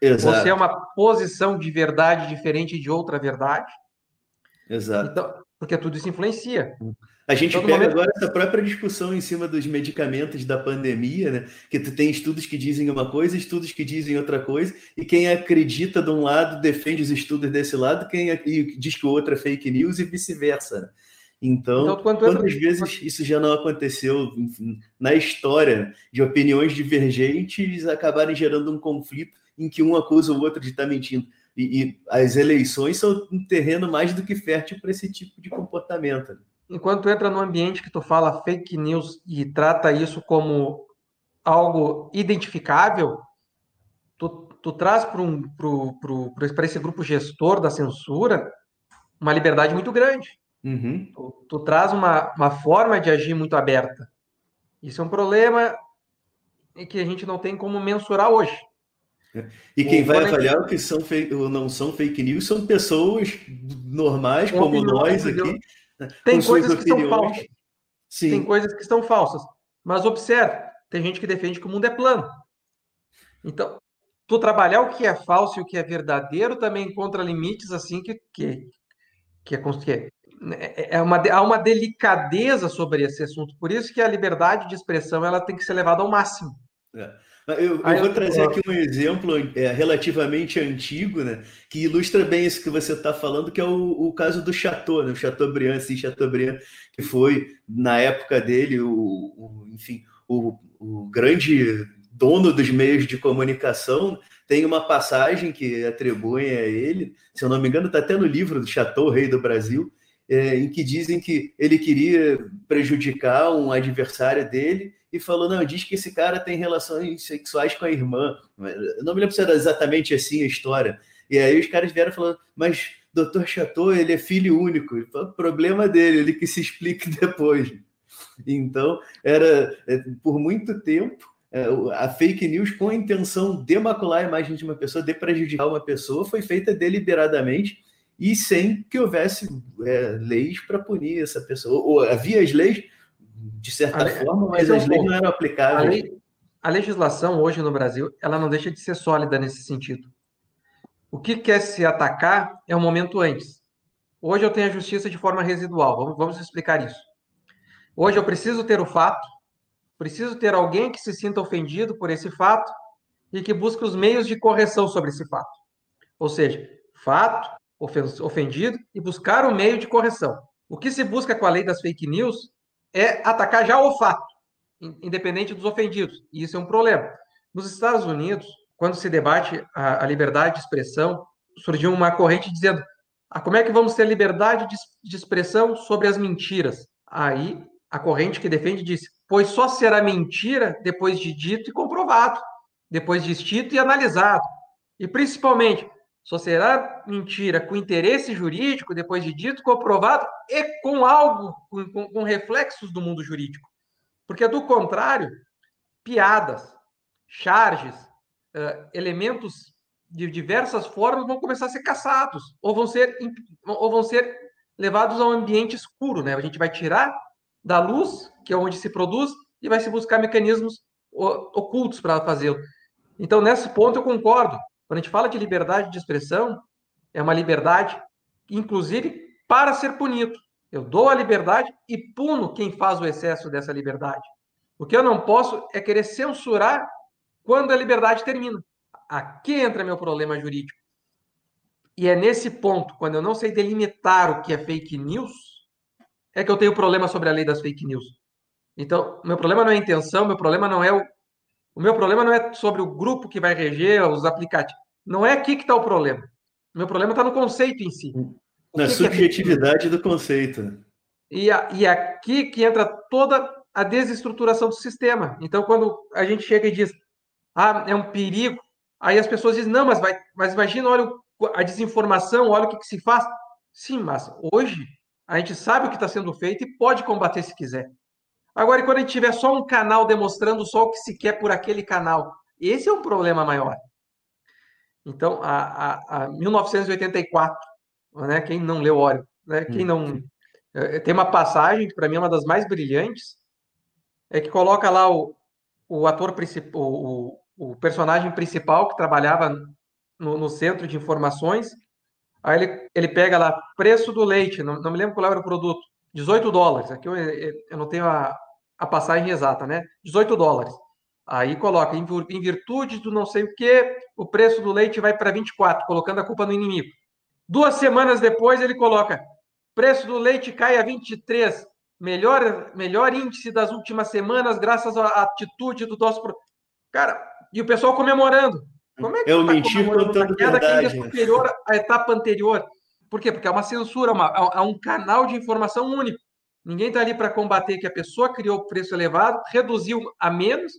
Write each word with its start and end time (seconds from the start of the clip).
Exato. 0.00 0.34
ou 0.36 0.42
se 0.42 0.48
é 0.48 0.54
uma 0.54 0.68
posição 0.94 1.58
de 1.58 1.70
verdade 1.70 2.34
diferente 2.34 2.80
de 2.80 2.90
outra 2.90 3.18
verdade. 3.18 3.70
Exato. 4.68 5.10
Então, 5.10 5.34
porque 5.58 5.76
tudo 5.76 5.96
isso 5.96 6.08
influencia. 6.08 6.74
A 7.26 7.34
gente 7.34 7.52
Todo 7.52 7.64
pega 7.64 7.78
momento... 7.78 7.92
agora 7.92 8.12
essa 8.14 8.30
própria 8.30 8.62
discussão 8.62 9.14
em 9.14 9.20
cima 9.20 9.48
dos 9.48 9.66
medicamentos 9.66 10.44
da 10.44 10.58
pandemia, 10.58 11.30
né? 11.30 11.46
Que 11.70 11.80
tu 11.80 11.90
tem 11.90 12.10
estudos 12.10 12.44
que 12.44 12.58
dizem 12.58 12.90
uma 12.90 13.10
coisa, 13.10 13.36
estudos 13.36 13.72
que 13.72 13.82
dizem 13.82 14.18
outra 14.18 14.38
coisa, 14.38 14.74
e 14.94 15.06
quem 15.06 15.28
acredita 15.28 16.02
de 16.02 16.10
um 16.10 16.20
lado 16.20 16.60
defende 16.60 17.02
os 17.02 17.10
estudos 17.10 17.50
desse 17.50 17.76
lado, 17.76 18.08
quem 18.08 18.28
diz 18.78 18.96
que 18.96 19.06
o 19.06 19.08
outro 19.08 19.32
é 19.32 19.36
fake 19.36 19.70
news 19.70 19.98
e 19.98 20.04
vice-versa. 20.04 20.82
Né? 20.82 20.88
Então, 21.40 21.84
então 21.84 22.02
quantas 22.02 22.52
vezes 22.52 23.02
isso 23.02 23.24
já 23.24 23.40
não 23.40 23.54
aconteceu 23.54 24.32
enfim, 24.36 24.78
na 25.00 25.14
história 25.14 25.94
de 26.12 26.20
opiniões 26.20 26.74
divergentes 26.74 27.86
acabarem 27.86 28.36
gerando 28.36 28.70
um 28.70 28.78
conflito 28.78 29.36
em 29.56 29.70
que 29.70 29.82
um 29.82 29.96
acusa 29.96 30.32
o 30.32 30.40
outro 30.40 30.60
de 30.60 30.70
estar 30.70 30.82
tá 30.82 30.88
mentindo? 30.88 31.26
E, 31.56 31.82
e 31.82 32.00
as 32.10 32.36
eleições 32.36 32.98
são 32.98 33.26
um 33.32 33.46
terreno 33.46 33.90
mais 33.90 34.12
do 34.12 34.22
que 34.22 34.34
fértil 34.34 34.78
para 34.78 34.90
esse 34.90 35.10
tipo 35.10 35.40
de 35.40 35.48
comportamento. 35.48 36.32
Né? 36.32 36.38
Enquanto 36.68 37.08
entra 37.08 37.30
no 37.30 37.40
ambiente 37.40 37.82
que 37.82 37.90
tu 37.90 38.00
fala 38.00 38.42
fake 38.42 38.76
news 38.76 39.20
e 39.26 39.44
trata 39.44 39.92
isso 39.92 40.22
como 40.22 40.86
algo 41.44 42.10
identificável, 42.14 43.18
tu, 44.16 44.28
tu 44.62 44.72
traz 44.72 45.04
para 45.04 45.20
um, 45.20 45.42
esse 46.62 46.78
grupo 46.78 47.02
gestor 47.02 47.60
da 47.60 47.70
censura 47.70 48.50
uma 49.20 49.32
liberdade 49.32 49.74
muito 49.74 49.92
grande. 49.92 50.38
Uhum. 50.62 51.10
Tu, 51.14 51.46
tu, 51.48 51.58
traz 51.60 51.92
uma, 51.92 52.32
uma 52.34 52.50
forma 52.50 52.98
de 52.98 53.10
agir 53.10 53.34
muito 53.34 53.54
aberta. 53.54 54.08
Isso 54.82 55.00
é 55.00 55.04
um 55.04 55.08
problema 55.08 55.76
que 56.88 56.98
a 56.98 57.04
gente 57.04 57.26
não 57.26 57.38
tem 57.38 57.56
como 57.56 57.78
mensurar 57.78 58.30
hoje. 58.30 58.58
E 59.76 59.84
quem 59.84 60.04
vai 60.04 60.24
avaliar 60.24 60.58
o 60.58 60.66
que 60.66 60.78
são 60.78 61.00
fake, 61.00 61.34
ou 61.34 61.48
não 61.48 61.68
são 61.68 61.92
fake 61.92 62.22
news 62.22 62.46
são 62.46 62.66
pessoas 62.66 63.36
normais, 63.84 64.50
como 64.50 64.82
nós 64.82 65.26
aqui, 65.26 65.58
tem 66.24 66.42
coisas 66.42 66.74
que 66.74 66.92
opiniões. 66.92 67.08
são 67.08 67.18
falsas. 67.18 67.46
Sim. 68.08 68.30
Tem 68.30 68.44
coisas 68.44 68.74
que 68.74 68.82
estão 68.82 69.02
falsas. 69.02 69.42
Mas 69.82 70.04
observe, 70.04 70.56
tem 70.88 71.02
gente 71.02 71.20
que 71.20 71.26
defende 71.26 71.60
que 71.60 71.66
o 71.66 71.68
mundo 71.68 71.84
é 71.84 71.90
plano. 71.90 72.28
Então, 73.44 73.78
tu 74.26 74.38
trabalhar 74.38 74.80
o 74.80 74.90
que 74.90 75.06
é 75.06 75.14
falso 75.14 75.58
e 75.58 75.62
o 75.62 75.66
que 75.66 75.76
é 75.76 75.82
verdadeiro 75.82 76.56
também 76.56 76.88
encontra 76.88 77.22
limites 77.22 77.70
assim 77.70 78.02
que 78.02 78.20
que 78.32 78.70
que 79.44 79.54
é, 79.54 79.58
que 79.58 79.90
é, 80.52 80.96
é 80.96 81.02
uma 81.02 81.16
há 81.30 81.42
uma 81.42 81.58
delicadeza 81.58 82.68
sobre 82.68 83.02
esse 83.02 83.22
assunto. 83.22 83.54
Por 83.58 83.70
isso 83.70 83.92
que 83.92 84.00
a 84.00 84.08
liberdade 84.08 84.68
de 84.68 84.74
expressão 84.74 85.24
ela 85.24 85.40
tem 85.40 85.56
que 85.56 85.64
ser 85.64 85.74
levada 85.74 86.02
ao 86.02 86.10
máximo. 86.10 86.52
É. 86.94 87.12
Eu, 87.46 87.82
eu 87.82 87.98
vou 87.98 88.08
trazer 88.08 88.40
aqui 88.40 88.60
um 88.66 88.72
exemplo 88.72 89.34
é, 89.54 89.70
relativamente 89.70 90.58
antigo, 90.58 91.22
né, 91.22 91.42
que 91.68 91.80
ilustra 91.80 92.24
bem 92.24 92.46
isso 92.46 92.62
que 92.62 92.70
você 92.70 92.94
está 92.94 93.12
falando, 93.12 93.52
que 93.52 93.60
é 93.60 93.64
o, 93.64 93.90
o, 93.90 94.12
caso 94.14 94.42
do 94.42 94.50
Chateau, 94.50 95.02
né, 95.02 95.12
o 95.12 95.16
Chateaubriand, 95.16 95.78
sim, 95.80 95.94
Chateaubriand, 95.94 96.58
que 96.90 97.02
foi, 97.02 97.48
na 97.68 97.98
época 97.98 98.40
dele, 98.40 98.80
o, 98.80 98.90
o 98.90 99.66
enfim, 99.74 100.02
o, 100.26 100.58
o 100.78 101.06
grande 101.10 101.86
dono 102.10 102.50
dos 102.50 102.70
meios 102.70 103.06
de 103.06 103.18
comunicação, 103.18 104.18
tem 104.46 104.64
uma 104.64 104.80
passagem 104.80 105.52
que 105.52 105.84
atribuem 105.84 106.48
a 106.48 106.62
ele, 106.62 107.14
se 107.34 107.44
eu 107.44 107.50
não 107.50 107.60
me 107.60 107.68
engano, 107.68 107.88
está 107.88 107.98
até 107.98 108.16
no 108.16 108.26
livro 108.26 108.58
do 108.58 108.66
Chateau, 108.66 109.10
Rei 109.10 109.28
do 109.28 109.40
Brasil, 109.40 109.92
é, 110.28 110.56
em 110.56 110.70
que 110.70 110.82
dizem 110.82 111.20
que 111.20 111.52
ele 111.58 111.78
queria 111.78 112.38
prejudicar 112.66 113.50
um 113.54 113.70
adversário 113.70 114.48
dele 114.48 114.94
e 115.14 115.20
falou: 115.20 115.48
não, 115.48 115.64
diz 115.64 115.84
que 115.84 115.94
esse 115.94 116.12
cara 116.12 116.40
tem 116.40 116.56
relações 116.56 117.22
sexuais 117.22 117.74
com 117.74 117.84
a 117.84 117.90
irmã. 117.90 118.36
Eu 118.58 119.04
não 119.04 119.14
me 119.14 119.20
lembro 119.20 119.34
se 119.34 119.40
era 119.40 119.52
exatamente 119.52 120.12
assim 120.12 120.42
a 120.42 120.46
história. 120.46 121.00
E 121.30 121.38
aí 121.38 121.58
os 121.58 121.68
caras 121.68 121.92
vieram 121.92 122.10
falando, 122.10 122.38
mas 122.54 122.90
doutor 123.12 123.46
Chateau, 123.46 123.94
ele 123.94 124.12
é 124.12 124.18
filho 124.18 124.60
único. 124.60 124.96
Problema 125.36 125.88
dele, 125.88 126.18
ele 126.18 126.32
que 126.32 126.48
se 126.48 126.60
explique 126.60 127.08
depois. 127.20 127.72
Então, 128.44 128.98
era 129.22 129.76
é, 129.86 129.98
por 130.20 130.38
muito 130.38 130.80
tempo 130.80 131.24
é, 131.52 131.64
a 131.92 132.08
fake 132.08 132.48
news 132.48 132.72
com 132.72 132.88
a 132.88 132.94
intenção 132.94 133.64
de 133.64 133.78
macular 133.78 134.24
a 134.24 134.28
imagem 134.28 134.56
de 134.56 134.64
uma 134.64 134.74
pessoa, 134.74 135.04
de 135.04 135.14
prejudicar 135.14 135.68
uma 135.68 135.80
pessoa, 135.80 136.24
foi 136.24 136.42
feita 136.42 136.74
deliberadamente 136.74 137.78
e 138.18 138.34
sem 138.34 138.82
que 138.90 138.98
houvesse 138.98 139.48
é, 139.84 140.18
leis 140.20 140.58
para 140.60 140.80
punir 140.80 141.22
essa 141.22 141.40
pessoa. 141.40 141.80
Ou, 141.80 142.00
havia 142.00 142.42
as 142.42 142.52
leis, 142.52 142.82
de 143.34 143.70
certa 143.70 144.06
forma, 144.06 144.48
mas 144.48 144.70
as 144.70 144.86
leis 144.86 145.04
não 145.04 145.12
eram 145.12 145.28
aplicáveis. 145.28 145.86
A, 145.86 145.90
lei, 145.90 146.18
a, 146.62 146.70
legislação 146.70 147.40
hoje 147.42 147.60
no 147.60 147.72
Brasil, 147.72 148.10
ela 148.22 148.38
não 148.38 148.48
deixa 148.48 148.70
de 148.70 148.78
ser 148.78 148.94
sólida 148.94 149.38
nesse 149.38 149.64
sentido. 149.64 150.08
O 151.10 151.18
que 151.18 151.36
quer 151.36 151.60
se 151.60 151.84
atacar 151.84 152.60
é 152.66 152.74
o 152.74 152.80
momento 152.80 153.20
antes. 153.20 153.62
Hoje 154.20 154.44
eu 154.44 154.50
tenho 154.50 154.68
a 154.68 154.72
justiça 154.72 155.10
de 155.10 155.18
forma 155.18 155.42
residual. 155.42 155.96
Vamos, 155.96 156.16
vamos 156.16 156.40
explicar 156.40 156.84
isso. 156.84 157.00
Hoje 157.96 158.16
eu 158.16 158.24
preciso 158.24 158.64
ter 158.64 158.80
o 158.80 158.86
fato, 158.86 159.26
preciso 159.98 160.36
ter 160.36 160.54
alguém 160.54 160.90
que 160.90 160.98
se 160.98 161.12
sinta 161.12 161.40
ofendido 161.40 161.96
por 161.98 162.10
esse 162.10 162.30
fato 162.30 162.72
e 163.32 163.42
que 163.42 163.52
busque 163.52 163.84
os 163.84 163.94
meios 163.94 164.26
de 164.26 164.38
correção 164.38 164.88
sobre 164.88 165.10
esse 165.10 165.26
fato. 165.28 165.50
Ou 166.18 166.28
seja, 166.28 166.68
fato, 167.04 167.50
ofendido 167.78 168.78
e 168.94 169.00
buscar 169.00 169.44
o 169.44 169.54
meio 169.54 169.78
de 169.78 169.86
correção. 169.86 170.38
O 170.68 170.78
que 170.78 170.90
se 170.90 171.04
busca 171.04 171.34
com 171.34 171.46
a 171.46 171.50
lei 171.50 171.64
das 171.64 171.80
fake 171.80 172.06
news 172.06 172.53
é 172.94 173.20
atacar 173.28 173.66
já 173.66 173.80
o 173.80 173.98
fato, 173.98 174.24
independente 175.02 175.52
dos 175.52 175.64
ofendidos. 175.64 176.22
E 176.32 176.42
isso 176.42 176.56
é 176.56 176.60
um 176.60 176.66
problema. 176.66 177.10
Nos 177.52 177.70
Estados 177.70 178.06
Unidos, 178.06 178.46
quando 178.76 178.94
se 178.94 179.10
debate 179.10 179.64
a, 179.74 180.04
a 180.04 180.06
liberdade 180.06 180.54
de 180.54 180.60
expressão, 180.60 181.26
surgiu 181.58 181.92
uma 181.92 182.12
corrente 182.12 182.52
dizendo: 182.52 182.82
ah, 183.30 183.40
como 183.40 183.56
é 183.56 183.62
que 183.62 183.72
vamos 183.72 183.94
ter 183.94 184.06
liberdade 184.06 184.68
de, 184.68 184.76
de 185.02 185.16
expressão 185.16 185.74
sobre 185.76 186.06
as 186.06 186.16
mentiras? 186.16 186.86
Aí 187.06 187.60
a 187.90 187.98
corrente 187.98 188.40
que 188.40 188.48
defende 188.48 188.82
disse: 188.82 189.08
pois 189.28 189.48
só 189.48 189.68
será 189.68 190.02
mentira 190.02 190.78
depois 190.82 191.18
de 191.18 191.32
dito 191.32 191.70
e 191.70 191.72
comprovado, 191.72 192.40
depois 192.90 193.24
de 193.24 193.34
dito 193.34 193.74
e 193.74 193.78
analisado. 193.78 194.42
E 194.98 195.08
principalmente, 195.08 195.88
só 196.24 196.38
será 196.38 197.04
mentira 197.06 197.60
com 197.60 197.76
interesse 197.76 198.34
jurídico, 198.34 198.94
depois 198.94 199.22
de 199.22 199.32
dito, 199.32 199.62
comprovado 199.62 200.26
e 200.48 200.80
com 200.80 201.04
algo, 201.04 201.54
com, 201.68 201.92
com, 201.92 202.08
com 202.08 202.22
reflexos 202.22 202.90
do 202.92 203.00
mundo 203.00 203.22
jurídico. 203.22 203.68
Porque, 204.26 204.48
do 204.48 204.66
contrário, 204.66 205.30
piadas, 206.02 206.66
charges, 207.28 207.94
uh, 208.56 208.88
elementos 208.94 209.74
de 210.08 210.26
diversas 210.30 210.86
formas 210.86 211.26
vão 211.26 211.38
começar 211.38 211.66
a 211.66 211.68
ser 211.68 211.82
caçados, 211.82 212.42
ou 212.62 212.74
vão 212.74 212.86
ser, 212.86 213.16
ou 213.66 213.90
vão 213.90 214.02
ser 214.02 214.34
levados 214.78 215.20
ao 215.20 215.30
ambiente 215.30 215.76
escuro. 215.76 216.22
Né? 216.22 216.34
A 216.34 216.40
gente 216.40 216.58
vai 216.58 216.70
tirar 216.70 217.14
da 217.62 217.80
luz, 217.80 218.32
que 218.46 218.52
é 218.52 218.56
onde 218.56 218.78
se 218.78 218.88
produz, 218.88 219.30
e 219.60 219.68
vai 219.68 219.80
se 219.80 219.90
buscar 219.90 220.18
mecanismos 220.18 220.82
ocultos 221.12 222.00
para 222.00 222.24
fazê-lo. 222.24 222.58
Então, 223.18 223.40
nesse 223.40 223.68
ponto, 223.68 223.98
eu 223.98 224.02
concordo. 224.02 224.58
Quando 224.86 224.98
a 224.98 225.02
gente 225.02 225.10
fala 225.10 225.28
de 225.28 225.38
liberdade 225.38 225.90
de 225.90 225.98
expressão, 225.98 226.62
é 227.12 227.22
uma 227.22 227.34
liberdade, 227.34 228.00
inclusive, 228.50 229.28
para 229.46 229.72
ser 229.74 229.96
punido. 229.96 230.34
Eu 230.70 230.82
dou 230.82 231.08
a 231.08 231.14
liberdade 231.14 231.72
e 231.88 231.96
puno 231.96 232.52
quem 232.52 232.72
faz 232.72 233.00
o 233.00 233.06
excesso 233.06 233.48
dessa 233.48 233.72
liberdade. 233.72 234.26
O 234.78 234.84
que 234.84 234.96
eu 234.96 235.02
não 235.02 235.20
posso 235.20 235.66
é 235.72 235.80
querer 235.80 236.02
censurar 236.02 236.88
quando 237.44 237.72
a 237.72 237.76
liberdade 237.76 238.24
termina. 238.24 238.62
Aqui 239.08 239.54
entra 239.54 239.84
meu 239.84 239.96
problema 239.96 240.38
jurídico. 240.40 240.78
E 241.96 242.08
é 242.08 242.16
nesse 242.16 242.50
ponto, 242.50 242.96
quando 242.98 243.14
eu 243.14 243.22
não 243.22 243.34
sei 243.34 243.52
delimitar 243.52 244.30
o 244.30 244.42
que 244.42 244.52
é 244.52 244.58
fake 244.58 244.98
news, 244.98 245.32
é 246.34 246.42
que 246.42 246.50
eu 246.50 246.56
tenho 246.56 246.74
problema 246.74 247.06
sobre 247.06 247.28
a 247.28 247.32
lei 247.32 247.44
das 247.44 247.60
fake 247.60 247.86
news. 247.86 248.04
Então, 248.76 249.20
meu 249.24 249.36
problema 249.36 249.62
não 249.62 249.70
é 249.70 249.74
a 249.74 249.78
intenção, 249.78 250.26
meu 250.26 250.36
problema 250.36 250.68
não 250.68 250.82
é 250.82 250.92
o, 250.92 251.06
o 251.74 251.80
meu 251.80 251.94
problema 251.94 252.24
não 252.24 252.32
é 252.32 252.52
sobre 252.52 252.80
o 252.80 252.94
grupo 252.94 253.28
que 253.28 253.40
vai 253.40 253.54
reger 253.54 254.08
os 254.08 254.24
aplicativos. 254.24 254.80
Não 255.04 255.26
é 255.26 255.32
aqui 255.32 255.56
que 255.56 255.62
está 255.62 255.74
o 255.74 255.82
problema. 255.82 256.22
O 256.74 256.78
meu 256.78 256.86
problema 256.86 257.12
está 257.12 257.24
no 257.24 257.32
conceito 257.32 257.82
em 257.82 257.90
si. 257.90 258.12
Na 258.74 258.88
subjetividade 258.88 259.86
é 259.86 259.90
do 259.90 260.00
conceito. 260.00 260.78
E, 261.30 261.50
a, 261.50 261.68
e 261.72 261.86
aqui 261.86 262.44
que 262.46 262.64
entra 262.64 262.86
toda 263.10 263.52
a 263.72 263.82
desestruturação 263.82 264.68
do 264.68 264.74
sistema. 264.74 265.36
Então, 265.40 265.64
quando 265.64 265.98
a 266.14 266.24
gente 266.24 266.44
chega 266.44 266.68
e 266.68 266.72
diz, 266.72 266.92
ah, 267.54 267.84
é 267.88 267.94
um 267.94 268.10
perigo, 268.10 268.60
aí 269.00 269.18
as 269.18 269.26
pessoas 269.26 269.56
dizem, 269.56 269.72
não, 269.72 269.84
mas, 269.84 270.00
vai, 270.00 270.16
mas 270.34 270.54
imagina, 270.54 270.88
olha 270.88 271.10
a 271.54 271.62
desinformação, 271.62 272.50
olha 272.50 272.64
o 272.64 272.68
que, 272.68 272.78
que 272.78 272.86
se 272.86 273.00
faz. 273.00 273.24
Sim, 273.72 273.98
mas 273.98 274.30
hoje 274.52 274.86
a 275.26 275.38
gente 275.38 275.54
sabe 275.54 275.86
o 275.86 275.90
que 275.90 275.96
está 275.96 276.06
sendo 276.06 276.32
feito 276.32 276.62
e 276.62 276.76
pode 276.76 277.02
combater 277.02 277.42
se 277.42 277.54
quiser. 277.54 277.90
Agora, 278.54 278.80
e 278.80 278.84
quando 278.84 278.98
a 278.98 279.00
gente 279.00 279.12
tiver 279.12 279.32
só 279.32 279.52
um 279.54 279.66
canal 279.66 280.06
demonstrando 280.06 280.64
só 280.64 280.84
o 280.84 280.90
que 280.90 280.98
se 280.98 281.18
quer 281.18 281.32
por 281.40 281.50
aquele 281.50 281.82
canal, 281.82 282.32
esse 282.60 282.88
é 282.88 282.92
um 282.92 283.02
problema 283.02 283.44
maior. 283.44 283.76
Então, 285.04 285.42
a, 285.42 285.94
a, 286.08 286.24
a 286.24 286.28
1984, 286.28 287.56
né, 288.14 288.40
quem 288.40 288.60
não 288.60 288.80
leu 288.80 288.96
Óleo, 288.96 289.26
né, 289.46 289.64
quem 289.64 289.84
não. 289.84 290.22
É, 290.72 290.98
tem 291.00 291.12
uma 291.12 291.30
passagem 291.30 291.88
que 291.88 291.94
para 291.94 292.08
mim 292.08 292.16
é 292.16 292.18
uma 292.20 292.28
das 292.28 292.44
mais 292.44 292.66
brilhantes, 292.66 293.36
é 294.30 294.40
que 294.40 294.48
coloca 294.48 294.88
lá 294.88 295.10
o, 295.10 295.36
o 295.88 296.06
ator 296.06 296.32
principal, 296.32 296.80
o, 296.80 297.38
o 297.56 297.76
personagem 297.76 298.32
principal 298.32 298.88
que 298.88 298.96
trabalhava 298.96 299.50
no, 300.18 300.38
no, 300.38 300.48
centro 300.48 300.88
de 300.88 300.96
informações. 300.96 301.70
Aí 302.42 302.62
ele, 302.62 302.88
ele 302.94 303.08
pega 303.08 303.38
lá 303.38 303.60
preço 303.76 304.12
do 304.12 304.24
leite, 304.24 304.62
não, 304.62 304.80
não 304.80 304.90
me 304.90 304.98
lembro 304.98 305.14
qual 305.14 305.30
era 305.30 305.40
o 305.40 305.44
produto, 305.44 305.80
18 306.14 306.50
dólares. 306.50 306.90
Aqui 306.90 307.08
eu, 307.08 307.14
eu 307.16 307.76
não 307.76 307.88
tenho 307.88 308.06
a, 308.06 308.36
a 308.78 308.86
passagem 308.86 309.30
exata, 309.30 309.66
né? 309.66 309.82
18 310.04 310.36
dólares. 310.36 310.74
Aí 311.26 311.56
coloca, 311.56 311.96
em 311.96 312.40
virtude 312.40 312.98
do 312.98 313.10
não 313.10 313.24
sei 313.24 313.44
o 313.44 313.54
que, 313.54 313.96
o 314.16 314.26
preço 314.26 314.60
do 314.60 314.72
leite 314.72 315.00
vai 315.00 315.16
para 315.16 315.30
24, 315.30 315.86
colocando 315.86 316.20
a 316.20 316.24
culpa 316.24 316.44
no 316.44 316.52
inimigo. 316.52 316.88
Duas 317.48 317.76
semanas 317.76 318.20
depois, 318.20 318.60
ele 318.60 318.74
coloca, 318.74 319.22
preço 319.74 320.06
do 320.06 320.18
leite 320.18 320.52
cai 320.52 320.76
a 320.76 320.82
23, 320.82 321.66
melhor, 321.98 322.72
melhor 322.74 323.14
índice 323.14 323.50
das 323.50 323.70
últimas 323.70 324.08
semanas, 324.08 324.58
graças 324.58 324.96
à 324.96 325.06
atitude 325.22 325.86
do 325.86 325.96
nosso. 325.96 326.22
Cara, 326.92 327.20
e 327.52 327.60
o 327.60 327.66
pessoal 327.66 327.94
comemorando. 327.94 328.62
Como 328.98 329.16
é 329.16 329.24
que 329.24 329.30
Eu 329.30 329.44
tá 329.44 329.52
menti 329.52 329.84
contando 329.84 330.36
queda 330.36 330.58
verdade. 330.58 330.80
que 330.80 330.86
é 330.86 331.02
superior 331.04 331.50
à 331.68 331.76
etapa 331.76 332.12
anterior? 332.12 332.64
Por 333.10 333.20
quê? 333.20 333.32
Porque 333.32 333.48
é 333.48 333.50
uma 333.50 333.62
censura, 333.62 334.12
uma, 334.12 334.32
é 334.54 334.60
um 334.60 334.78
canal 334.78 335.26
de 335.26 335.34
informação 335.36 335.86
único. 335.86 336.18
Ninguém 336.64 336.88
está 336.88 337.00
ali 337.00 337.14
para 337.14 337.30
combater 337.30 337.78
que 337.78 337.86
a 337.86 337.92
pessoa 337.92 338.32
criou 338.32 338.58
o 338.58 338.66
preço 338.66 338.94
elevado, 338.94 339.42
reduziu 339.52 340.00
a 340.18 340.30
menos 340.30 340.72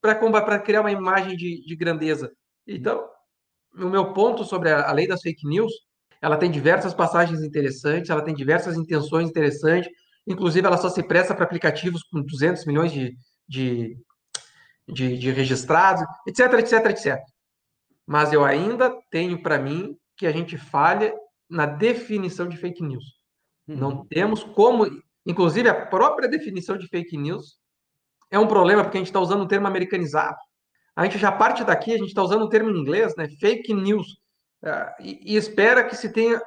para 0.00 0.58
criar 0.58 0.80
uma 0.80 0.90
imagem 0.90 1.36
de, 1.36 1.62
de, 1.62 1.76
grandeza. 1.76 2.32
Então, 2.66 3.06
o 3.74 3.86
meu 3.86 4.14
ponto 4.14 4.44
sobre 4.44 4.70
a, 4.70 4.88
a, 4.88 4.92
lei 4.92 5.06
das 5.06 5.20
fake 5.20 5.46
news, 5.46 5.70
ela 6.22 6.38
tem 6.38 6.50
diversas 6.50 6.94
passagens 6.94 7.42
interessantes, 7.42 8.08
ela 8.08 8.22
tem 8.22 8.34
diversas 8.34 8.76
intenções 8.76 9.28
interessantes, 9.28 9.90
inclusive 10.26 10.66
ela 10.66 10.78
só 10.78 10.88
se 10.88 11.02
presta 11.02 11.34
para 11.34 11.44
aplicativos 11.44 12.02
com 12.04 12.22
200 12.22 12.64
milhões 12.64 12.90
de, 12.90 13.14
de, 13.46 13.98
de, 14.88 15.18
de 15.18 15.30
registrados, 15.30 16.02
etc, 16.26 16.52
etc, 16.54 16.86
etc. 16.86 17.18
Mas 18.06 18.32
eu 18.32 18.42
ainda 18.42 18.90
tenho 19.10 19.42
para 19.42 19.58
mim 19.58 19.94
que 20.16 20.26
a 20.26 20.32
gente 20.32 20.56
falha 20.56 21.14
na 21.48 21.66
definição 21.66 22.48
de 22.48 22.56
fake 22.56 22.82
news. 22.82 23.04
Não 23.66 23.90
uhum. 23.90 24.06
temos 24.06 24.42
como 24.42 24.86
Inclusive, 25.26 25.68
a 25.68 25.86
própria 25.86 26.28
definição 26.28 26.76
de 26.76 26.88
fake 26.88 27.16
news 27.16 27.58
é 28.30 28.38
um 28.38 28.46
problema, 28.46 28.82
porque 28.82 28.96
a 28.96 29.00
gente 29.00 29.08
está 29.08 29.20
usando 29.20 29.42
um 29.42 29.48
termo 29.48 29.66
americanizado. 29.66 30.38
a 30.96 31.04
gente 31.04 31.18
já 31.18 31.32
parte 31.32 31.64
daqui, 31.64 31.92
a 31.92 31.98
gente 31.98 32.08
está 32.08 32.22
usando 32.22 32.44
um 32.44 32.48
termo 32.48 32.70
em 32.70 32.78
inglês, 32.78 33.14
né? 33.16 33.28
Fake 33.40 33.72
news, 33.74 34.06
uh, 34.64 34.90
e, 35.00 35.34
e, 35.34 35.36
espera 35.36 35.84
que 35.84 35.96
se 35.96 36.12
tenha 36.12 36.40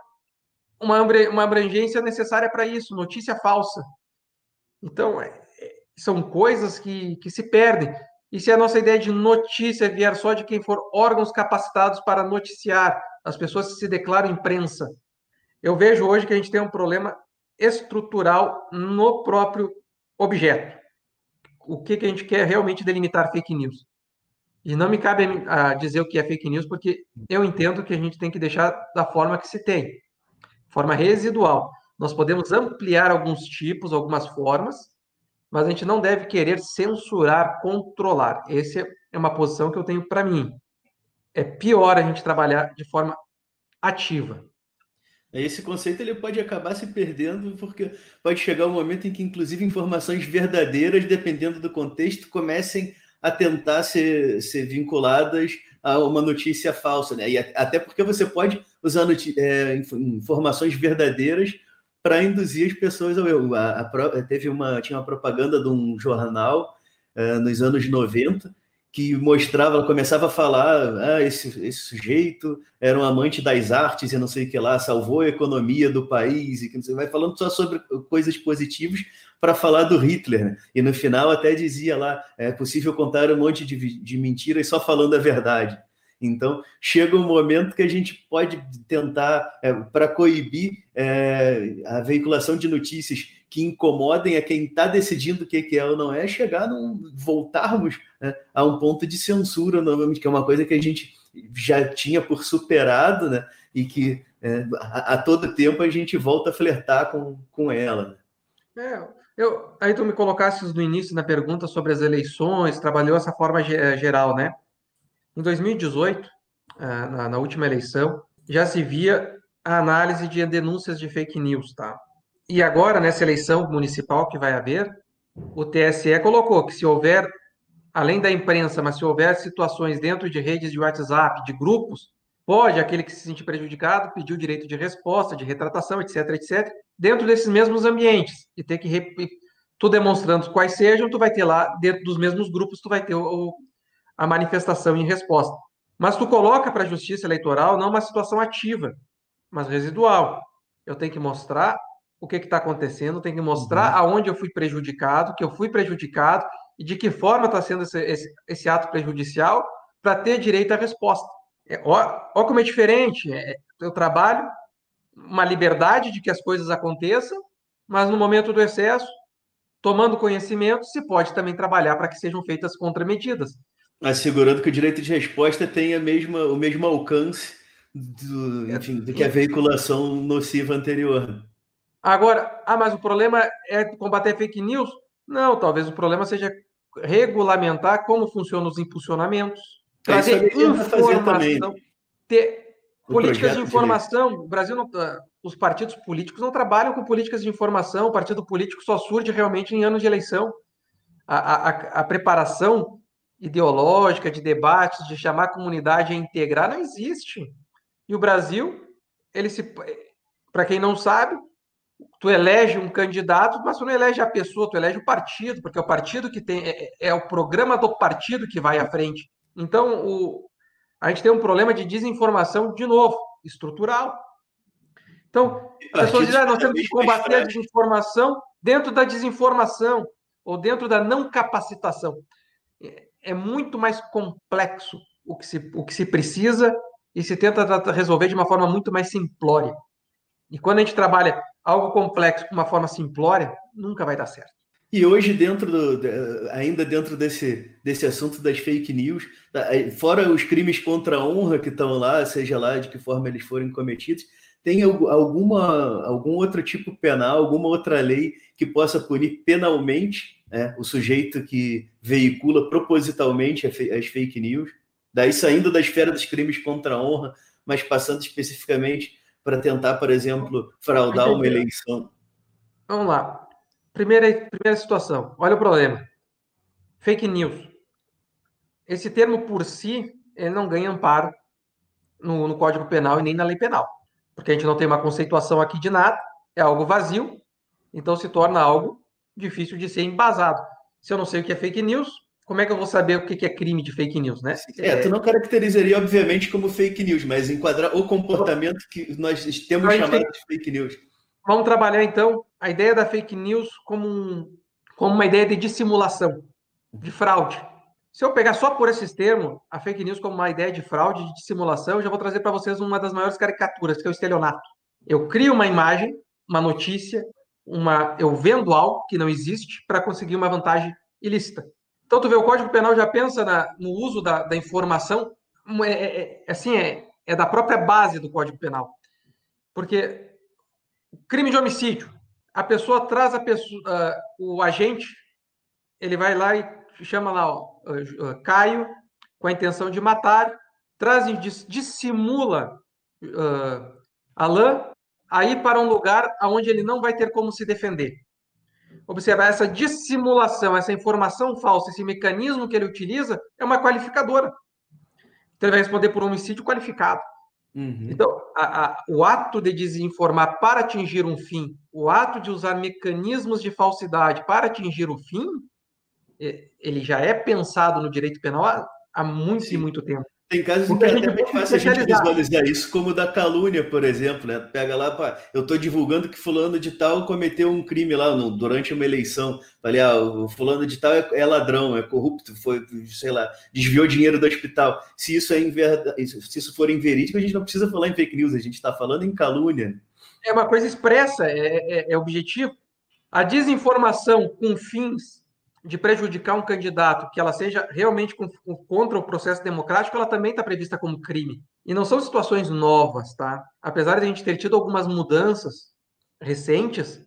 uma, 0.79 1.01
uma 1.01 1.43
abrangência 1.43 2.01
necessária 2.01 2.49
para 2.49 2.65
isso, 2.65 2.95
notícia 2.95 3.35
falsa. 3.37 3.81
Então, 4.81 5.21
é, 5.21 5.27
é, 5.59 5.73
são 5.97 6.21
coisas 6.21 6.77
que, 6.77 7.15
que 7.17 7.29
se 7.31 7.49
perdem. 7.49 7.93
E 8.31 8.39
se 8.39 8.51
a 8.51 8.57
nossa 8.57 8.79
ideia 8.79 8.99
de 8.99 9.11
notícia 9.11 9.89
vier 9.89 10.15
só 10.15 10.33
de 10.33 10.43
quem 10.43 10.61
for 10.61 10.79
órgãos 10.93 11.31
capacitados 11.31 11.99
para 12.01 12.23
noticiar, 12.23 13.01
as 13.23 13.37
pessoas 13.37 13.67
que 13.67 13.73
se 13.75 13.87
declaram 13.87 14.29
imprensa, 14.29 14.89
eu 15.61 15.77
vejo 15.77 16.05
hoje 16.05 16.27
que 16.27 16.33
a 16.33 16.35
gente 16.35 16.51
tem 16.51 16.59
um 16.59 16.69
problema 16.69 17.15
estrutural 17.63 18.67
no 18.71 19.23
próprio 19.23 19.71
objeto. 20.17 20.77
O 21.65 21.81
que, 21.81 21.95
que 21.95 22.05
a 22.05 22.09
gente 22.09 22.25
quer 22.25 22.45
realmente 22.45 22.83
delimitar 22.83 23.31
fake 23.31 23.55
news? 23.55 23.85
E 24.65 24.75
não 24.75 24.89
me 24.89 24.97
cabe 24.97 25.25
a 25.47 25.73
dizer 25.73 26.01
o 26.01 26.07
que 26.07 26.19
é 26.19 26.23
fake 26.23 26.49
news, 26.49 26.65
porque 26.65 27.03
eu 27.29 27.43
entendo 27.43 27.83
que 27.83 27.93
a 27.93 27.97
gente 27.97 28.17
tem 28.17 28.31
que 28.31 28.39
deixar 28.39 28.71
da 28.95 29.05
forma 29.05 29.37
que 29.37 29.47
se 29.47 29.63
tem, 29.63 29.91
forma 30.69 30.95
residual. 30.95 31.71
Nós 31.97 32.13
podemos 32.13 32.51
ampliar 32.51 33.11
alguns 33.11 33.41
tipos, 33.41 33.93
algumas 33.93 34.27
formas, 34.27 34.75
mas 35.51 35.65
a 35.65 35.69
gente 35.69 35.85
não 35.85 36.01
deve 36.01 36.25
querer 36.25 36.59
censurar, 36.59 37.61
controlar. 37.61 38.43
Essa 38.49 38.85
é 39.11 39.17
uma 39.17 39.33
posição 39.33 39.71
que 39.71 39.77
eu 39.77 39.83
tenho 39.83 40.07
para 40.07 40.23
mim. 40.23 40.51
É 41.33 41.43
pior 41.43 41.97
a 41.97 42.01
gente 42.01 42.23
trabalhar 42.23 42.73
de 42.73 42.89
forma 42.89 43.15
ativa. 43.81 44.45
Esse 45.33 45.63
conceito 45.63 46.01
ele 46.01 46.13
pode 46.13 46.39
acabar 46.39 46.75
se 46.75 46.87
perdendo 46.87 47.55
porque 47.57 47.91
pode 48.21 48.39
chegar 48.39 48.67
um 48.67 48.73
momento 48.73 49.07
em 49.07 49.11
que, 49.11 49.23
inclusive, 49.23 49.65
informações 49.65 50.23
verdadeiras, 50.23 51.05
dependendo 51.05 51.59
do 51.59 51.71
contexto, 51.71 52.29
comecem 52.29 52.93
a 53.21 53.31
tentar 53.31 53.81
ser, 53.83 54.41
ser 54.41 54.65
vinculadas 54.65 55.53
a 55.81 55.97
uma 55.97 56.21
notícia 56.21 56.71
falsa, 56.71 57.15
né? 57.15 57.29
E 57.29 57.37
até 57.37 57.79
porque 57.79 58.03
você 58.03 58.25
pode 58.25 58.63
usar 58.81 59.07
é, 59.37 59.81
informações 59.93 60.75
verdadeiras 60.75 61.53
para 62.03 62.21
induzir 62.21 62.67
as 62.71 62.77
pessoas 62.77 63.17
ao 63.17 63.27
erro. 63.27 63.55
A, 63.55 63.79
a, 63.79 64.21
teve 64.21 64.49
uma, 64.49 64.81
tinha 64.81 64.99
uma 64.99 65.05
propaganda 65.05 65.61
de 65.61 65.69
um 65.69 65.97
jornal 65.99 66.77
uh, 67.15 67.39
nos 67.39 67.61
anos 67.61 67.89
90 67.89 68.53
que 68.93 69.15
mostrava, 69.15 69.83
começava 69.87 70.27
a 70.27 70.29
falar, 70.29 70.95
ah, 70.97 71.21
esse, 71.23 71.47
esse 71.65 71.79
sujeito 71.79 72.59
era 72.79 72.97
um 72.97 73.03
amante 73.03 73.41
das 73.41 73.71
artes 73.71 74.13
e 74.13 74.17
não 74.19 74.27
sei 74.27 74.45
o 74.45 74.51
que 74.51 74.59
lá, 74.59 74.77
salvou 74.77 75.21
a 75.21 75.27
economia 75.27 75.89
do 75.89 76.07
país, 76.07 76.61
e 76.61 76.69
que 76.69 76.75
não 76.75 76.83
sei, 76.83 76.93
vai 76.93 77.07
falando 77.07 77.35
só 77.35 77.49
sobre 77.49 77.79
coisas 78.07 78.37
positivas 78.37 79.03
para 79.41 79.55
falar 79.55 79.85
do 79.85 79.97
Hitler. 79.97 80.45
Né? 80.45 80.57
E 80.75 80.81
no 80.83 80.93
final 80.93 81.31
até 81.31 81.55
dizia 81.55 81.97
lá, 81.97 82.23
é 82.37 82.51
possível 82.51 82.93
contar 82.93 83.31
um 83.31 83.37
monte 83.37 83.65
de, 83.65 83.75
de 83.99 84.15
mentiras 84.15 84.67
só 84.67 84.79
falando 84.79 85.15
a 85.15 85.19
verdade. 85.19 85.75
Então, 86.21 86.61
chega 86.79 87.17
um 87.17 87.27
momento 87.27 87.75
que 87.75 87.81
a 87.81 87.89
gente 87.89 88.27
pode 88.29 88.63
tentar, 88.87 89.59
é, 89.63 89.73
para 89.73 90.07
coibir 90.07 90.83
é, 90.93 91.77
a 91.87 91.99
veiculação 92.01 92.55
de 92.55 92.67
notícias 92.67 93.27
que 93.53 93.63
incomodem 93.63 94.35
a 94.35 94.41
quem 94.41 94.63
está 94.63 94.87
decidindo 94.87 95.43
o 95.43 95.47
que, 95.47 95.61
que 95.61 95.77
é 95.77 95.85
ou 95.85 95.95
não 95.95 96.11
é, 96.11 96.27
chegar 96.27 96.67
num, 96.67 97.11
voltarmos 97.13 97.99
né, 98.19 98.35
a 98.51 98.63
um 98.63 98.79
ponto 98.79 99.05
de 99.05 99.15
censura, 99.15 99.79
novamente, 99.79 100.19
que 100.19 100.25
é 100.25 100.29
uma 100.29 100.43
coisa 100.43 100.65
que 100.65 100.73
a 100.73 100.81
gente 100.81 101.13
já 101.55 101.87
tinha 101.87 102.19
por 102.19 102.43
superado, 102.43 103.29
né, 103.29 103.47
e 103.71 103.85
que 103.85 104.25
é, 104.41 104.65
a, 104.77 105.13
a, 105.13 105.17
todo 105.19 105.53
tempo 105.53 105.83
a 105.83 105.89
gente 105.91 106.17
volta 106.17 106.49
a 106.49 106.53
flertar 106.53 107.11
com, 107.11 107.37
com 107.51 107.71
ela. 107.71 108.17
Né? 108.75 108.85
É, 108.85 109.07
eu, 109.37 109.77
aí 109.79 109.93
tu 109.93 110.03
me 110.03 110.13
colocasses 110.13 110.73
no 110.73 110.81
início 110.81 111.13
na 111.13 111.21
pergunta 111.21 111.67
sobre 111.67 111.93
as 111.93 112.01
eleições, 112.01 112.79
trabalhou 112.79 113.15
essa 113.15 113.31
forma 113.31 113.63
geral, 113.63 114.33
né? 114.35 114.51
Em 115.37 115.43
2018, 115.43 116.27
ah, 116.79 117.05
na, 117.05 117.29
na 117.29 117.37
última 117.37 117.67
eleição, 117.67 118.23
já 118.49 118.65
se 118.65 118.81
via 118.81 119.37
a 119.63 119.77
análise 119.77 120.27
de 120.27 120.43
denúncias 120.43 120.99
de 120.99 121.07
fake 121.07 121.39
news, 121.39 121.71
tá? 121.75 121.95
E 122.53 122.61
agora, 122.61 122.99
nessa 122.99 123.23
eleição 123.23 123.67
municipal 123.67 124.29
que 124.29 124.37
vai 124.37 124.53
haver, 124.53 124.87
o 125.55 125.65
TSE 125.65 126.19
colocou 126.19 126.63
que 126.67 126.71
se 126.71 126.85
houver, 126.85 127.27
além 127.91 128.21
da 128.21 128.29
imprensa, 128.29 128.79
mas 128.79 128.95
se 128.95 129.03
houver 129.03 129.35
situações 129.37 129.99
dentro 129.99 130.29
de 130.29 130.39
redes 130.39 130.71
de 130.71 130.79
WhatsApp, 130.79 131.43
de 131.45 131.53
grupos, 131.57 132.09
pode 132.45 132.79
aquele 132.79 133.01
que 133.01 133.11
se 133.11 133.21
sentir 133.21 133.43
prejudicado 133.43 134.13
pedir 134.13 134.33
o 134.33 134.37
direito 134.37 134.67
de 134.67 134.75
resposta, 134.75 135.35
de 135.35 135.43
retratação, 135.43 135.99
etc, 135.99 136.29
etc, 136.29 136.71
dentro 136.95 137.25
desses 137.25 137.47
mesmos 137.47 137.85
ambientes. 137.85 138.45
E 138.55 138.63
ter 138.63 138.77
que, 138.77 139.09
tu 139.79 139.89
demonstrando 139.89 140.51
quais 140.51 140.75
sejam, 140.75 141.09
tu 141.09 141.17
vai 141.17 141.31
ter 141.31 141.45
lá, 141.45 141.75
dentro 141.81 142.03
dos 142.03 142.19
mesmos 142.19 142.51
grupos, 142.51 142.79
tu 142.81 142.87
vai 142.87 143.03
ter 143.03 143.15
o, 143.15 143.51
a 144.15 144.27
manifestação 144.27 144.95
em 144.95 145.07
resposta. 145.07 145.57
Mas 145.97 146.17
tu 146.17 146.27
coloca 146.27 146.71
para 146.71 146.83
a 146.83 146.87
justiça 146.87 147.25
eleitoral 147.25 147.79
não 147.79 147.89
uma 147.89 147.99
situação 147.99 148.39
ativa, 148.39 148.93
mas 149.49 149.67
residual. 149.67 150.39
Eu 150.85 150.93
tenho 150.95 151.11
que 151.11 151.17
mostrar 151.17 151.75
o 152.23 152.27
que 152.27 152.37
está 152.37 152.57
acontecendo, 152.57 153.21
tenho 153.21 153.35
que 153.35 153.41
mostrar 153.41 153.91
uhum. 153.91 153.99
aonde 153.99 154.29
eu 154.29 154.35
fui 154.35 154.49
prejudicado, 154.49 155.35
que 155.35 155.43
eu 155.43 155.51
fui 155.51 155.69
prejudicado 155.69 156.45
e 156.79 156.83
de 156.83 156.95
que 156.95 157.11
forma 157.11 157.47
está 157.47 157.61
sendo 157.61 157.83
esse, 157.83 157.99
esse, 157.99 158.33
esse, 158.47 158.69
ato 158.69 158.89
prejudicial 158.89 159.67
para 160.01 160.15
ter 160.15 160.39
direito 160.39 160.71
à 160.71 160.77
resposta. 160.77 161.27
É, 161.67 161.81
ó, 161.83 162.21
ó 162.35 162.43
como 162.45 162.59
é 162.59 162.63
diferente. 162.63 163.31
É, 163.31 163.55
eu 163.81 163.91
trabalho 163.91 164.47
uma 165.15 165.43
liberdade 165.43 166.11
de 166.11 166.21
que 166.21 166.31
as 166.31 166.41
coisas 166.41 166.69
aconteçam, 166.69 167.37
mas 167.87 168.09
no 168.09 168.17
momento 168.17 168.53
do 168.53 168.61
excesso, 168.61 169.07
tomando 169.81 170.17
conhecimento, 170.17 170.85
se 170.85 171.05
pode 171.05 171.33
também 171.33 171.55
trabalhar 171.55 171.97
para 171.97 172.07
que 172.07 172.15
sejam 172.15 172.43
feitas 172.43 172.77
contramedidas 172.77 173.51
assegurando 174.01 174.61
que 174.61 174.67
o 174.67 174.71
direito 174.71 175.01
de 175.01 175.13
resposta 175.13 175.65
tenha 175.65 175.97
mesma, 175.97 176.43
o 176.45 176.57
mesmo 176.57 176.85
alcance 176.85 177.53
do, 177.93 178.69
enfim, 178.69 178.99
do 178.99 179.13
que 179.13 179.23
a 179.23 179.29
veiculação 179.29 180.17
nociva 180.17 180.73
anterior. 180.73 181.45
Agora, 182.03 182.61
ah, 182.65 182.75
mas 182.75 182.93
o 182.93 182.99
problema 182.99 183.49
é 183.69 183.85
combater 183.95 184.35
fake 184.35 184.61
news? 184.61 184.91
Não, 185.25 185.57
talvez 185.57 185.87
o 185.87 185.93
problema 185.93 186.25
seja 186.25 186.51
regulamentar 187.01 188.05
como 188.05 188.27
funcionam 188.27 188.67
os 188.67 188.77
impulsionamentos, 188.77 189.61
é 190.05 190.11
trazer 190.11 190.53
informação, 190.53 191.73
ter 192.27 192.75
políticas 193.07 193.53
de 193.53 193.61
informação. 193.61 194.33
O 194.33 194.47
Brasil 194.47 194.75
não, 194.75 194.89
ah, 194.95 195.19
os 195.41 195.55
partidos 195.55 195.95
políticos 195.95 196.41
não 196.41 196.51
trabalham 196.51 196.93
com 196.93 197.05
políticas 197.05 197.41
de 197.41 197.47
informação. 197.47 198.07
O 198.07 198.11
partido 198.11 198.45
político 198.45 198.83
só 198.83 198.97
surge 198.97 199.31
realmente 199.31 199.73
em 199.73 199.85
anos 199.85 200.01
de 200.01 200.07
eleição. 200.07 200.53
A, 201.25 201.37
a, 201.37 201.69
a 201.69 202.03
preparação 202.03 202.99
ideológica, 203.39 204.29
de 204.29 204.41
debates, 204.41 205.07
de 205.07 205.17
chamar 205.17 205.45
a 205.45 205.53
comunidade 205.53 206.13
a 206.13 206.15
integrar, 206.15 206.69
não 206.69 206.79
existe. 206.79 207.49
E 208.09 208.15
o 208.15 208.19
Brasil, 208.19 208.87
ele 209.33 209.49
se. 209.49 209.63
Para 210.51 210.65
quem 210.65 210.79
não 210.79 210.95
sabe, 210.95 211.35
tu 212.19 212.29
elege 212.29 212.77
um 212.77 212.89
candidato, 212.89 213.61
mas 213.63 213.77
tu 213.77 213.85
não 213.85 213.93
elege 213.93 214.21
a 214.21 214.29
pessoa, 214.29 214.69
tu 214.69 214.77
elege 214.77 214.97
o 214.97 215.05
partido, 215.05 215.61
porque 215.61 215.77
é 215.77 215.81
o 215.81 215.87
partido 215.87 216.31
que 216.31 216.41
tem. 216.41 216.67
É, 216.67 216.89
é 216.99 217.13
o 217.13 217.27
programa 217.27 217.77
do 217.77 217.97
partido 217.97 218.47
que 218.47 218.59
vai 218.59 218.79
à 218.79 218.89
frente. 218.89 219.29
Então, 219.55 220.05
o, 220.05 220.49
a 221.01 221.09
gente 221.09 221.21
tem 221.23 221.31
um 221.31 221.39
problema 221.39 221.73
de 221.73 221.85
desinformação, 221.85 222.73
de 222.73 222.85
novo, 222.85 223.17
estrutural. 223.43 224.17
Então, 225.29 225.69
as 225.93 226.05
pessoas 226.05 226.27
dizem, 226.27 226.41
ah, 226.41 226.45
nós 226.45 226.57
temos 226.57 226.79
que 226.79 226.87
combater 226.87 227.35
a 227.35 227.43
desinformação 227.43 228.39
dentro 228.61 228.91
da 228.91 229.03
desinformação, 229.03 230.05
ou 230.45 230.57
dentro 230.57 230.87
da 230.87 231.03
não 231.03 231.29
capacitação 231.29 232.15
é 233.23 233.33
muito 233.33 233.79
mais 233.79 234.01
complexo 234.11 234.99
o 235.25 235.37
que 235.37 235.45
se, 235.45 235.71
o 235.73 235.85
que 235.85 235.93
se 235.93 236.05
precisa 236.05 236.75
e 237.15 237.23
se 237.23 237.37
tenta 237.37 237.63
resolver 237.91 238.27
de 238.27 238.35
uma 238.35 238.45
forma 238.45 238.67
muito 238.67 238.91
mais 238.91 239.09
simplória. 239.09 239.73
E 240.51 240.59
quando 240.59 240.79
a 240.79 240.81
gente 240.81 240.93
trabalha 240.93 241.41
algo 241.63 241.91
complexo 241.91 242.47
com 242.47 242.55
uma 242.55 242.65
forma 242.65 242.87
simplória, 242.87 243.53
nunca 243.73 244.05
vai 244.05 244.15
dar 244.15 244.25
certo. 244.25 244.53
E 244.91 245.03
hoje, 245.07 245.33
dentro 245.33 245.71
do, 245.71 246.49
ainda 246.51 246.85
dentro 246.85 247.17
desse, 247.17 247.71
desse 247.83 248.05
assunto 248.05 248.39
das 248.39 248.59
fake 248.59 248.93
news, 248.93 249.27
tá, 249.51 249.65
fora 249.97 250.31
os 250.31 250.43
crimes 250.43 250.77
contra 250.77 251.15
a 251.15 251.27
honra 251.27 251.57
que 251.57 251.69
estão 251.69 251.93
lá, 251.93 252.23
seja 252.27 252.59
lá 252.59 252.77
de 252.77 252.89
que 252.89 252.99
forma 252.99 253.27
eles 253.27 253.43
forem 253.43 253.71
cometidos, 253.71 254.23
tem 254.63 254.83
alguma, 254.83 256.05
algum 256.05 256.31
outro 256.35 256.61
tipo 256.61 256.95
penal, 256.95 257.39
alguma 257.39 257.67
outra 257.67 257.99
lei 258.01 258.35
que 258.55 258.67
possa 258.67 258.99
punir 258.99 259.41
penalmente 259.43 260.43
né, 260.49 260.75
o 260.77 260.83
sujeito 260.83 261.43
que 261.43 261.89
veicula 261.99 262.69
propositalmente 262.69 263.65
as 263.65 264.05
fake 264.05 264.39
news, 264.39 264.69
daí 265.11 265.33
saindo 265.33 265.71
da 265.71 265.79
esfera 265.79 266.11
dos 266.11 266.25
crimes 266.25 266.59
contra 266.59 266.93
a 266.93 267.03
honra, 267.03 267.33
mas 267.65 267.81
passando 267.81 268.21
especificamente 268.21 269.17
para 269.43 269.59
tentar, 269.59 269.95
por 269.95 270.09
exemplo, 270.09 270.73
fraudar 270.79 271.31
uma 271.31 271.45
eleição. 271.45 272.09
Vamos 272.87 273.07
lá. 273.07 273.47
Primeira, 273.91 274.49
primeira 274.49 274.79
situação. 274.79 275.35
Olha 275.37 275.55
o 275.55 275.59
problema. 275.59 276.07
Fake 276.99 277.27
news. 277.27 277.67
Esse 278.87 279.09
termo 279.09 279.43
por 279.43 279.65
si, 279.65 280.13
ele 280.35 280.49
não 280.49 280.67
ganha 280.67 280.89
amparo 280.89 281.31
no, 282.19 282.47
no 282.47 282.57
Código 282.57 282.85
Penal 282.85 283.19
e 283.19 283.23
nem 283.23 283.33
na 283.33 283.43
lei 283.43 283.57
penal. 283.57 283.87
Porque 284.35 284.51
a 284.51 284.53
gente 284.53 284.65
não 284.65 284.77
tem 284.77 284.87
uma 284.87 285.01
conceituação 285.01 285.61
aqui 285.61 285.79
de 285.79 285.89
nada, 285.89 286.19
é 286.55 286.61
algo 286.61 286.85
vazio, 286.85 287.39
então 287.93 288.15
se 288.15 288.29
torna 288.29 288.59
algo 288.59 289.03
difícil 289.35 289.77
de 289.77 289.87
ser 289.89 290.01
embasado. 290.03 290.61
Se 291.01 291.13
eu 291.13 291.17
não 291.17 291.25
sei 291.25 291.41
o 291.41 291.43
que 291.43 291.51
é 291.51 291.55
fake 291.55 291.81
news, 291.81 292.09
como 292.45 292.59
é 292.61 292.65
que 292.65 292.71
eu 292.71 292.77
vou 292.77 292.85
saber 292.85 293.17
o 293.17 293.25
que 293.25 293.45
é 293.45 293.49
crime 293.49 293.81
de 293.81 293.91
fake 293.91 294.19
news, 294.19 294.41
né? 294.41 294.55
É, 294.79 294.97
tu 294.97 295.09
não 295.09 295.21
caracterizaria, 295.21 295.97
obviamente, 295.97 296.49
como 296.49 296.67
fake 296.67 297.03
news, 297.03 297.23
mas 297.23 297.49
enquadrar 297.49 297.95
o 297.95 298.05
comportamento 298.05 298.85
que 298.91 299.15
nós 299.17 299.43
temos 299.67 299.93
chamado 299.93 300.11
tem... 300.11 300.29
de 300.29 300.39
fake 300.47 300.71
news. 300.71 300.97
Vamos 301.47 301.63
trabalhar, 301.63 302.03
então, 302.03 302.43
a 302.59 302.69
ideia 302.69 302.93
da 302.93 303.05
fake 303.05 303.35
news 303.35 303.69
como, 303.85 304.07
um, 304.07 304.57
como 304.97 305.15
uma 305.15 305.25
ideia 305.25 305.45
de 305.45 305.55
dissimulação, 305.55 306.43
de 306.93 307.11
fraude. 307.11 307.61
Se 308.11 308.23
eu 308.23 308.33
pegar 308.33 308.53
só 308.53 308.71
por 308.71 308.89
esses 308.89 309.11
termos, 309.13 309.57
a 309.71 309.79
fake 309.79 310.03
news 310.03 310.19
como 310.19 310.35
uma 310.35 310.49
ideia 310.49 310.71
de 310.71 310.81
fraude, 310.81 311.25
de 311.25 311.33
dissimulação, 311.33 311.95
eu 311.95 312.01
já 312.03 312.09
vou 312.09 312.19
trazer 312.19 312.41
para 312.41 312.51
vocês 312.51 312.79
uma 312.79 312.99
das 312.99 313.11
maiores 313.11 313.37
caricaturas, 313.37 314.01
que 314.01 314.07
é 314.07 314.09
o 314.09 314.11
estelionato. 314.11 314.61
Eu 315.07 315.27
crio 315.27 315.53
uma 315.53 315.65
imagem, 315.65 316.13
uma 316.47 316.61
notícia, 316.61 317.23
uma, 317.65 318.15
eu 318.19 318.35
vendo 318.35 318.73
algo 318.73 319.05
que 319.07 319.17
não 319.17 319.27
existe 319.27 319.83
para 319.87 320.01
conseguir 320.01 320.35
uma 320.35 320.49
vantagem 320.49 320.93
ilícita. 321.21 321.65
Então, 322.13 322.21
tu 322.21 322.29
vê, 322.29 322.35
o 322.35 322.43
Código 322.43 322.69
Penal 322.69 322.95
já 322.95 323.07
pensa 323.07 323.43
na, 323.43 323.75
no 323.79 323.89
uso 323.89 324.21
da, 324.21 324.43
da 324.43 324.55
informação, 324.55 325.35
é, 325.83 325.89
é, 325.89 326.43
é, 326.45 326.51
assim, 326.51 326.77
é, 326.77 327.09
é 327.25 327.35
da 327.35 327.43
própria 327.43 327.75
base 327.75 328.19
do 328.19 328.29
Código 328.29 328.59
Penal. 328.59 328.93
Porque 329.73 330.29
crime 331.27 331.49
de 331.49 331.57
homicídio, 331.57 332.13
a 332.53 332.63
pessoa 332.63 333.07
traz 333.07 333.33
a 333.33 333.39
pessoa, 333.39 333.81
uh, 334.39 334.53
o 334.53 334.61
agente, 334.61 335.07
ele 335.99 336.15
vai 336.15 336.35
lá 336.35 336.55
e 336.55 336.63
chama 337.01 337.31
lá 337.31 337.47
ó, 337.47 337.79
uh, 337.87 338.43
Caio 338.43 338.87
com 339.39 339.47
a 339.47 339.51
intenção 339.51 339.89
de 339.89 339.99
matar, 339.99 340.55
traz 340.99 341.25
e 341.25 341.33
dissimula 341.67 342.79
uh, 343.23 344.03
Alain 344.35 344.83
aí 345.31 345.55
para 345.63 345.79
um 345.79 345.89
lugar 345.89 346.31
onde 346.43 346.69
ele 346.69 346.83
não 346.83 347.01
vai 347.01 347.15
ter 347.15 347.31
como 347.31 347.51
se 347.51 347.65
defender. 347.65 348.22
Observar 349.07 349.47
essa 349.47 349.67
dissimulação, 349.67 350.75
essa 350.75 350.93
informação 350.93 351.55
falsa, 351.57 351.91
esse 351.91 352.03
mecanismo 352.03 352.67
que 352.67 352.75
ele 352.75 352.85
utiliza 352.85 353.39
é 353.59 353.65
uma 353.65 353.81
qualificadora. 353.81 354.51
Então 355.55 355.69
ele 355.69 355.71
vai 355.71 355.79
responder 355.79 356.09
por 356.09 356.23
homicídio 356.23 356.63
qualificado. 356.63 357.21
Uhum. 357.75 358.07
Então, 358.11 358.29
a, 358.55 358.85
a, 358.85 359.03
o 359.09 359.23
ato 359.23 359.59
de 359.59 359.73
desinformar 359.73 360.59
para 360.59 360.81
atingir 360.81 361.25
um 361.25 361.37
fim, 361.37 361.75
o 361.91 362.09
ato 362.09 362.39
de 362.39 362.51
usar 362.51 362.75
mecanismos 362.75 363.61
de 363.61 363.71
falsidade 363.71 364.45
para 364.45 364.67
atingir 364.67 365.09
o 365.09 365.17
fim, 365.17 365.47
ele 366.79 367.01
já 367.01 367.19
é 367.19 367.33
pensado 367.33 368.01
no 368.01 368.11
direito 368.11 368.39
penal 368.41 368.65
há, 368.65 368.87
há 369.13 369.23
muito 369.23 369.65
Sim. 369.65 369.75
e 369.75 369.77
muito 369.77 370.01
tempo. 370.01 370.25
Tem 370.53 370.63
casos 370.63 370.87
em 370.87 370.97
que 370.99 371.05
é 371.05 371.17
até 371.17 371.31
bem 371.31 371.47
fácil 371.47 371.75
a 371.77 371.79
gente 371.79 372.05
visualizar 372.05 372.63
isso, 372.65 372.91
como 372.91 373.11
da 373.11 373.25
calúnia, 373.25 373.83
por 373.83 374.03
exemplo, 374.03 374.45
né? 374.45 374.59
Pega 374.59 374.95
lá, 374.95 375.09
pá, 375.09 375.41
eu 375.51 375.61
estou 375.61 375.79
divulgando 375.79 376.29
que 376.29 376.37
fulano 376.37 376.79
de 376.79 376.91
tal 376.91 377.25
cometeu 377.25 377.71
um 377.71 377.83
crime 377.83 378.15
lá 378.15 378.35
no, 378.35 378.51
durante 378.51 378.93
uma 378.93 379.03
eleição. 379.03 379.59
Falei, 379.81 379.99
ah, 379.99 380.15
o 380.15 380.47
fulano 380.47 380.85
de 380.85 380.97
tal 380.97 381.11
é, 381.11 381.27
é, 381.33 381.43
ladrão, 381.43 381.97
é 381.97 382.03
corrupto, 382.03 382.55
foi, 382.55 382.85
sei 383.07 383.31
lá, 383.31 383.51
desviou 383.73 384.05
dinheiro 384.05 384.39
do 384.39 384.45
hospital. 384.45 385.03
Se 385.17 385.35
isso 385.35 385.55
é 385.55 385.59
inver... 385.59 386.03
se 386.17 386.59
isso 386.59 386.75
for 386.75 386.87
inverídico, 386.91 387.39
a 387.39 387.41
gente 387.41 387.55
não 387.55 387.63
precisa 387.63 387.89
falar 387.89 388.09
em 388.09 388.15
fake 388.15 388.35
news, 388.35 388.53
a 388.53 388.59
gente 388.59 388.75
está 388.75 388.93
falando 388.93 389.23
em 389.23 389.33
calúnia. 389.33 389.99
É 390.45 390.53
uma 390.53 390.67
coisa 390.67 390.85
expressa, 390.85 391.47
é, 391.47 391.57
é, 391.57 392.13
é 392.13 392.17
objetivo. 392.17 392.77
A 393.31 393.41
desinformação 393.41 394.47
com 394.47 394.77
fins 394.77 395.42
de 395.83 395.97
prejudicar 395.97 396.55
um 396.55 396.61
candidato, 396.61 397.29
que 397.31 397.39
ela 397.39 397.51
seja 397.51 397.87
realmente 397.91 398.35
com, 398.35 398.47
com, 398.47 398.75
contra 398.85 399.19
o 399.19 399.23
processo 399.23 399.63
democrático, 399.63 400.15
ela 400.15 400.25
também 400.25 400.51
está 400.51 400.63
prevista 400.63 400.97
como 400.97 401.19
crime. 401.19 401.61
E 401.85 401.93
não 401.93 402.05
são 402.05 402.21
situações 402.21 402.69
novas, 402.69 403.35
tá? 403.35 403.63
Apesar 403.81 404.19
de 404.19 404.25
a 404.25 404.27
gente 404.27 404.43
ter 404.43 404.55
tido 404.55 404.75
algumas 404.75 405.05
mudanças 405.07 405.91
recentes, 406.41 407.21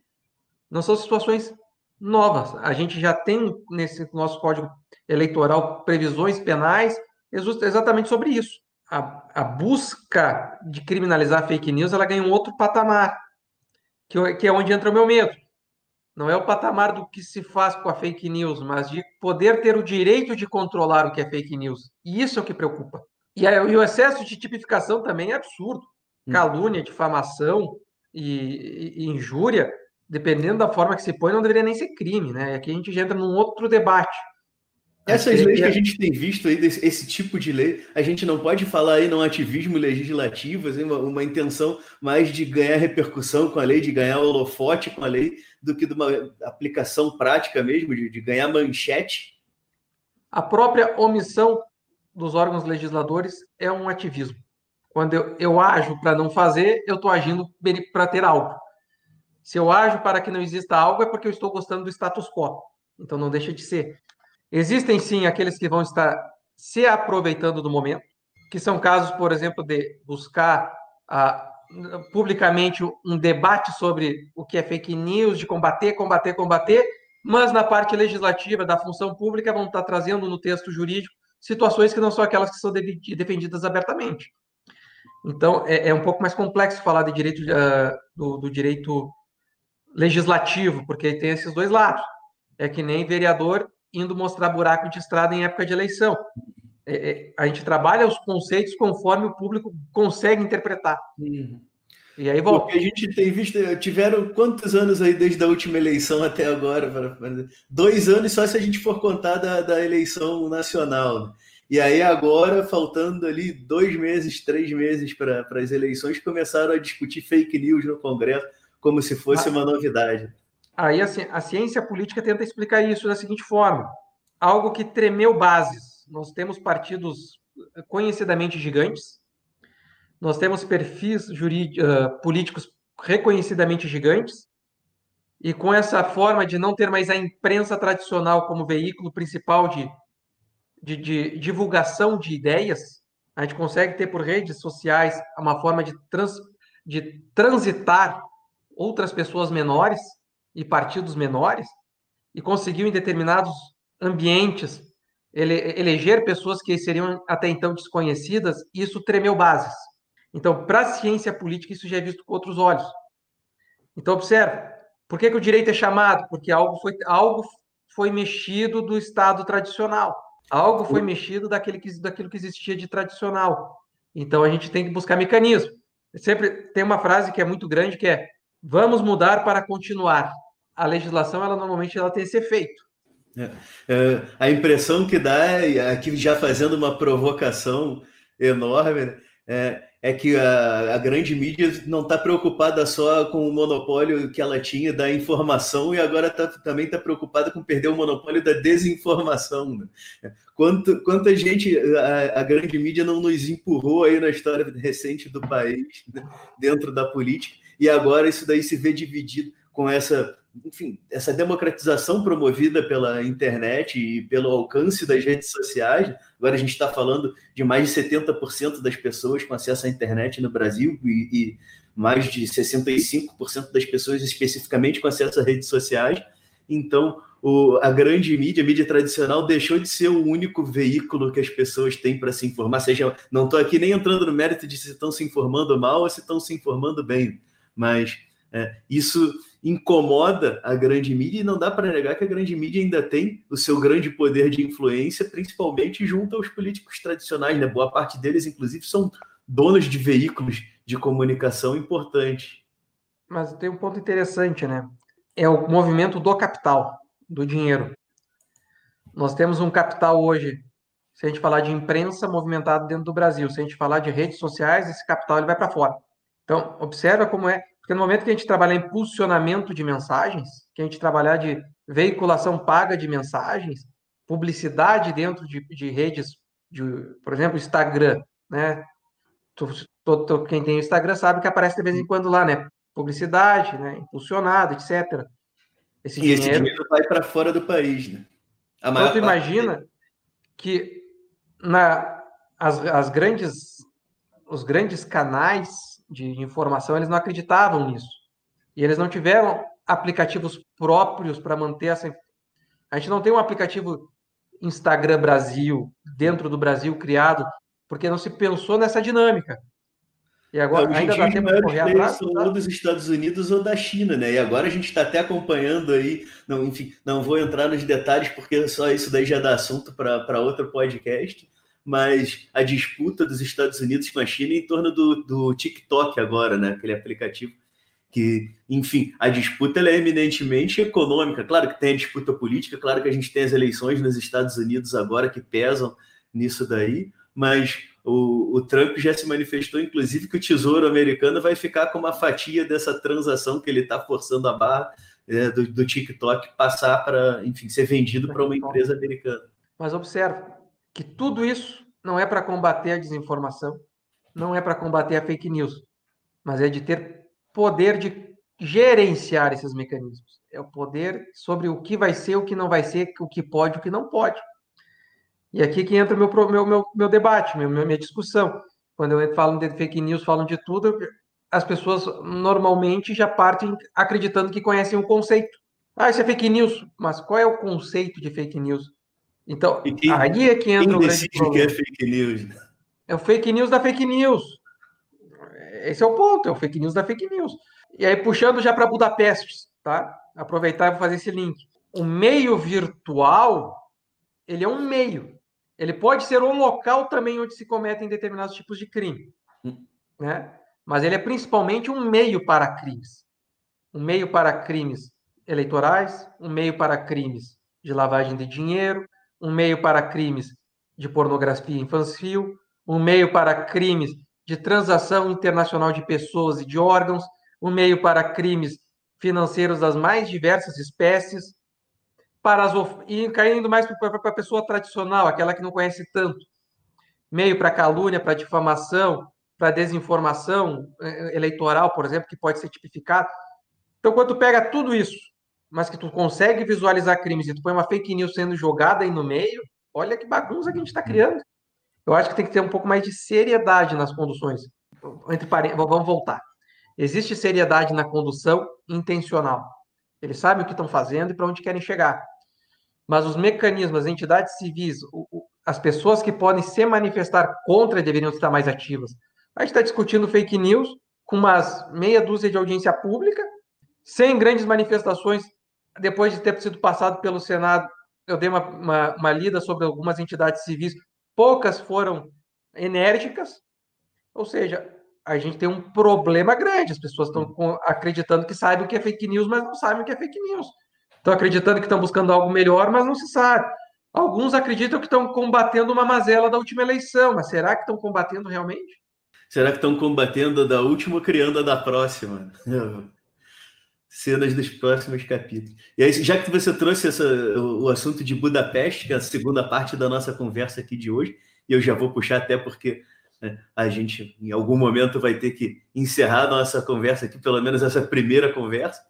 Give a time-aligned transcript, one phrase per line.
[0.71, 1.55] não são situações
[2.01, 2.55] novas.
[2.63, 4.71] A gente já tem nesse nosso código
[5.07, 6.97] eleitoral previsões penais
[7.31, 8.59] exatamente sobre isso.
[8.91, 13.19] A, a busca de criminalizar fake news ela ganha um outro patamar,
[14.09, 15.35] que, que é onde entra o meu medo
[16.17, 19.61] não é o patamar do que se faz com a fake news, mas de poder
[19.61, 21.91] ter o direito de controlar o que é fake news.
[22.03, 23.03] E isso é o que preocupa.
[23.37, 25.83] E, aí, e o excesso de tipificação também é absurdo.
[26.27, 26.33] Hum.
[26.33, 27.77] Calúnia, difamação
[28.15, 29.71] e, e, injúria,
[30.09, 32.55] dependendo da forma que se põe, não deveria nem ser crime, né?
[32.55, 34.17] Aqui a gente já entra num outro debate.
[35.07, 38.27] Essas leis que a gente tem visto aí, desse, esse tipo de lei, a gente
[38.27, 43.49] não pode falar aí num ativismo legislativo, assim, uma, uma, intenção mais de ganhar repercussão
[43.49, 46.09] com a lei, de ganhar holofote com a lei, do que de uma
[46.43, 49.37] aplicação prática mesmo, de, de ganhar manchete?
[50.29, 51.63] A própria omissão
[52.13, 54.37] dos órgãos legisladores é um ativismo.
[54.91, 57.49] Quando eu, eu ajo para não fazer, eu estou agindo
[57.93, 58.59] para ter algo.
[59.41, 62.29] Se eu ajo para que não exista algo, é porque eu estou gostando do status
[62.29, 62.61] quo.
[62.99, 64.01] Então não deixa de ser.
[64.51, 66.17] Existem sim aqueles que vão estar
[66.57, 68.05] se aproveitando do momento,
[68.51, 70.73] que são casos, por exemplo, de buscar
[71.09, 71.53] ah,
[72.13, 76.87] publicamente um debate sobre o que é fake news, de combater, combater, combater,
[77.25, 82.01] mas na parte legislativa da função pública vão estar trazendo no texto jurídico situações que
[82.01, 84.33] não são aquelas que são defendidas abertamente.
[85.25, 89.11] Então, é, é um pouco mais complexo falar de direito, uh, do, do direito
[89.95, 92.03] legislativo, porque tem esses dois lados.
[92.59, 96.17] É que nem vereador indo mostrar buraco de estrada em época de eleição.
[96.87, 100.99] É, é, a gente trabalha os conceitos conforme o público consegue interpretar.
[101.19, 101.61] Uhum.
[102.17, 102.67] E aí volta.
[102.67, 107.19] Porque a gente tem visto, tiveram quantos anos aí desde a última eleição até agora?
[107.69, 111.27] Dois anos só se a gente for contar da, da eleição nacional.
[111.27, 111.33] Né?
[111.69, 117.21] E aí agora, faltando ali dois meses, três meses para as eleições, começaram a discutir
[117.21, 118.47] fake news no Congresso
[118.81, 119.53] como se fosse ah.
[119.53, 120.33] uma novidade.
[120.77, 123.91] Aí assim, a ciência política tenta explicar isso da seguinte forma:
[124.39, 126.05] algo que tremeu bases.
[126.09, 127.41] Nós temos partidos
[127.89, 129.19] conhecidamente gigantes,
[130.21, 132.69] nós temos perfis uh, políticos
[133.03, 134.47] reconhecidamente gigantes,
[135.41, 139.91] e com essa forma de não ter mais a imprensa tradicional como veículo principal de,
[140.83, 143.03] de, de divulgação de ideias,
[143.35, 146.33] a gente consegue ter por redes sociais uma forma de, trans,
[146.85, 148.23] de transitar
[148.75, 150.01] outras pessoas menores
[150.57, 151.69] e partidos menores
[152.35, 153.53] e conseguiu, em determinados
[154.01, 154.83] ambientes,
[155.33, 159.75] ele, eleger pessoas que seriam até então desconhecidas, e isso tremeu bases.
[160.33, 162.87] Então, para a ciência política, isso já é visto com outros olhos.
[163.97, 164.59] Então, observe,
[165.07, 166.27] por que, que o direito é chamado?
[166.29, 167.43] Porque algo foi, algo
[167.95, 170.17] foi mexido do Estado tradicional.
[170.51, 173.79] Algo foi mexido daquele que, daquilo que existia de tradicional.
[174.15, 175.71] Então, a gente tem que buscar mecanismo.
[176.17, 178.27] Sempre tem uma frase que é muito grande, que é
[178.63, 180.33] vamos mudar para continuar
[180.77, 182.85] a legislação, ela normalmente ela tem esse efeito.
[183.37, 183.51] É,
[183.89, 185.59] é, a impressão que dá,
[185.93, 188.03] aqui já fazendo uma provocação
[188.39, 189.15] enorme,
[189.47, 194.41] é, é que a, a, grande mídia não está preocupada só com o monopólio que
[194.41, 198.53] ela tinha da informação e agora tá, também está preocupada com perder o monopólio da
[198.53, 199.77] desinformação.
[199.77, 199.87] Né?
[200.55, 205.41] Quanto, quanta gente a, a, grande mídia não nos empurrou aí na história recente do
[205.41, 206.27] país, né?
[206.59, 212.23] dentro da política, e agora isso daí se vê dividido com essa enfim, essa democratização
[212.23, 217.65] promovida pela internet e pelo alcance das redes sociais, agora a gente está falando de
[217.65, 221.59] mais de 70% das pessoas com acesso à internet no Brasil e, e
[221.95, 226.23] mais de 65% das pessoas especificamente com acesso a redes sociais.
[226.69, 231.41] Então, o, a grande mídia, a mídia tradicional, deixou de ser o único veículo que
[231.41, 232.81] as pessoas têm para se informar.
[232.81, 236.11] Seja, não estou aqui nem entrando no mérito de se estão se informando mal ou
[236.11, 237.41] se estão se informando bem,
[237.75, 238.19] mas
[238.53, 239.33] é, isso
[239.69, 243.45] incomoda a grande mídia e não dá para negar que a grande mídia ainda tem
[243.51, 247.59] o seu grande poder de influência, principalmente junto aos políticos tradicionais.
[247.59, 247.67] Né?
[247.67, 249.11] Boa parte deles, inclusive, são
[249.47, 252.61] donos de veículos de comunicação importantes.
[253.29, 254.89] Mas tem um ponto interessante, né?
[255.35, 256.97] É o movimento do capital,
[257.29, 257.93] do dinheiro.
[259.13, 260.63] Nós temos um capital hoje,
[261.13, 264.13] se a gente falar de imprensa movimentado dentro do Brasil, se a gente falar de
[264.13, 265.97] redes sociais, esse capital ele vai para fora.
[266.45, 270.49] Então, observa como é porque no momento que a gente trabalhar em impulsionamento de mensagens,
[270.75, 273.87] que a gente trabalhar de veiculação paga de mensagens,
[274.27, 276.37] publicidade dentro de, de redes,
[276.69, 276.83] de,
[277.23, 278.21] por exemplo, Instagram,
[278.51, 278.85] né?
[280.49, 282.67] quem tem Instagram sabe que aparece de vez em quando lá, né?
[282.93, 283.99] Publicidade, né?
[283.99, 285.25] Impulsionado, etc.
[286.03, 286.43] Esse e dinheiro...
[286.43, 288.27] esse dinheiro vai para fora do país, né?
[288.83, 289.87] A então, tu imagina
[290.57, 291.05] que
[291.63, 292.21] na,
[292.59, 293.77] as, as grandes,
[294.49, 298.09] os grandes canais de informação, eles não acreditavam nisso.
[298.77, 302.15] E eles não tiveram aplicativos próprios para manter essa.
[302.91, 304.11] A gente não tem um aplicativo
[304.63, 307.45] Instagram Brasil, dentro do Brasil, criado,
[307.89, 309.59] porque não se pensou nessa dinâmica.
[310.53, 312.13] E agora não, ainda dá tempo de correr atrás.
[312.13, 312.45] São tá?
[312.45, 314.33] ou dos Estados Unidos ou da China, né?
[314.33, 318.29] E agora a gente está até acompanhando aí, não, enfim, não vou entrar nos detalhes
[318.31, 321.49] porque só isso daí já dá assunto para outro podcast
[321.87, 326.19] mas a disputa dos Estados Unidos com a China é em torno do, do TikTok
[326.19, 326.71] agora, né?
[326.71, 327.53] Aquele aplicativo
[328.11, 331.45] que, enfim, a disputa é eminentemente econômica.
[331.45, 334.57] Claro que tem a disputa política, claro que a gente tem as eleições nos Estados
[334.57, 335.97] Unidos agora que pesam
[336.35, 341.55] nisso daí, mas o, o Trump já se manifestou, inclusive, que o Tesouro americano vai
[341.55, 344.93] ficar com uma fatia dessa transação que ele está forçando a barra
[345.29, 349.43] é, do, do TikTok passar para, enfim, ser vendido para uma empresa americana.
[349.79, 350.41] Mas observe,
[350.97, 353.79] que tudo isso não é para combater a desinformação,
[354.35, 355.85] não é para combater a fake news,
[356.43, 357.21] mas é de ter
[357.53, 360.41] poder de gerenciar esses mecanismos.
[360.51, 363.43] É o poder sobre o que vai ser, o que não vai ser, o que
[363.43, 364.41] pode, o que não pode.
[365.53, 368.63] E aqui que entra o meu, meu, meu, meu debate, meu, minha discussão.
[368.97, 370.99] Quando eu falo de fake news, falam de tudo,
[371.51, 375.59] as pessoas normalmente já partem acreditando que conhecem o conceito.
[375.95, 376.87] Ah, isso é fake news.
[376.99, 378.96] Mas qual é o conceito de fake news?
[379.47, 381.55] Então, quem, aí é que entra o grande problema.
[381.55, 382.57] que é fake news?
[383.07, 384.43] É o fake news da fake news.
[385.85, 387.53] Esse é o ponto, é o fake news da fake news.
[387.97, 390.19] E aí, puxando já para Budapeste, tá?
[390.35, 391.57] Aproveitar e fazer esse link.
[391.93, 393.77] O meio virtual,
[394.49, 395.39] ele é um meio.
[395.79, 399.33] Ele pode ser um local também onde se cometem determinados tipos de crime,
[399.65, 399.87] hum.
[400.19, 400.53] né?
[400.85, 403.25] Mas ele é principalmente um meio para crimes.
[403.93, 405.13] Um meio para crimes
[405.47, 409.09] eleitorais, um meio para crimes de lavagem de dinheiro,
[409.41, 410.49] um meio para crimes
[410.97, 412.55] de pornografia infantil,
[412.87, 414.11] um meio para crimes
[414.47, 417.25] de transação internacional de pessoas e de órgãos,
[417.61, 418.79] um meio para crimes
[419.19, 421.55] financeiros das mais diversas espécies,
[422.43, 422.99] para as of...
[423.09, 426.39] e caindo mais para a pessoa tradicional, aquela que não conhece tanto,
[427.31, 429.27] meio para calúnia, para difamação,
[429.59, 433.29] para desinformação eh, eleitoral, por exemplo, que pode ser tipificado.
[433.99, 435.17] Então, quando pega tudo isso
[435.71, 439.11] mas que tu consegue visualizar crimes e tu põe uma fake news sendo jogada aí
[439.11, 441.41] no meio, olha que bagunça que a gente está criando.
[442.07, 444.63] Eu acho que tem que ter um pouco mais de seriedade nas conduções.
[445.31, 446.41] Entre Vamos voltar.
[446.97, 449.65] Existe seriedade na condução intencional.
[450.23, 452.23] Eles sabem o que estão fazendo e para onde querem chegar.
[453.07, 454.99] Mas os mecanismos, as entidades civis,
[455.65, 459.13] as pessoas que podem se manifestar contra deveriam estar mais ativas.
[459.55, 460.89] A gente está discutindo fake news
[461.25, 463.43] com umas meia dúzia de audiência pública,
[464.05, 465.43] sem grandes manifestações
[465.99, 467.89] depois de ter sido passado pelo Senado,
[468.27, 470.95] eu dei uma, uma, uma lida sobre algumas entidades civis,
[471.35, 472.29] poucas foram
[472.75, 473.61] enérgicas,
[474.35, 474.87] ou seja,
[475.25, 476.93] a gente tem um problema grande.
[476.93, 480.05] As pessoas estão acreditando que sabem o que é fake news, mas não sabem o
[480.05, 480.67] que é fake news.
[481.17, 483.67] estão acreditando que estão buscando algo melhor, mas não se sabe.
[484.13, 488.49] Alguns acreditam que estão combatendo uma mazela da última eleição, mas será que estão combatendo
[488.49, 489.01] realmente?
[489.51, 492.51] Será que estão combatendo da última criando a da próxima?
[494.17, 495.77] Cenas dos próximos capítulos.
[495.97, 497.23] E aí, já que você trouxe essa,
[497.61, 501.37] o, assunto de Budapeste, que é a segunda parte da nossa conversa aqui de hoje,
[501.69, 503.03] e eu já vou puxar até porque
[503.43, 507.61] né, a gente, em algum momento, vai ter que encerrar a nossa conversa aqui, pelo
[507.61, 509.03] menos essa primeira conversa.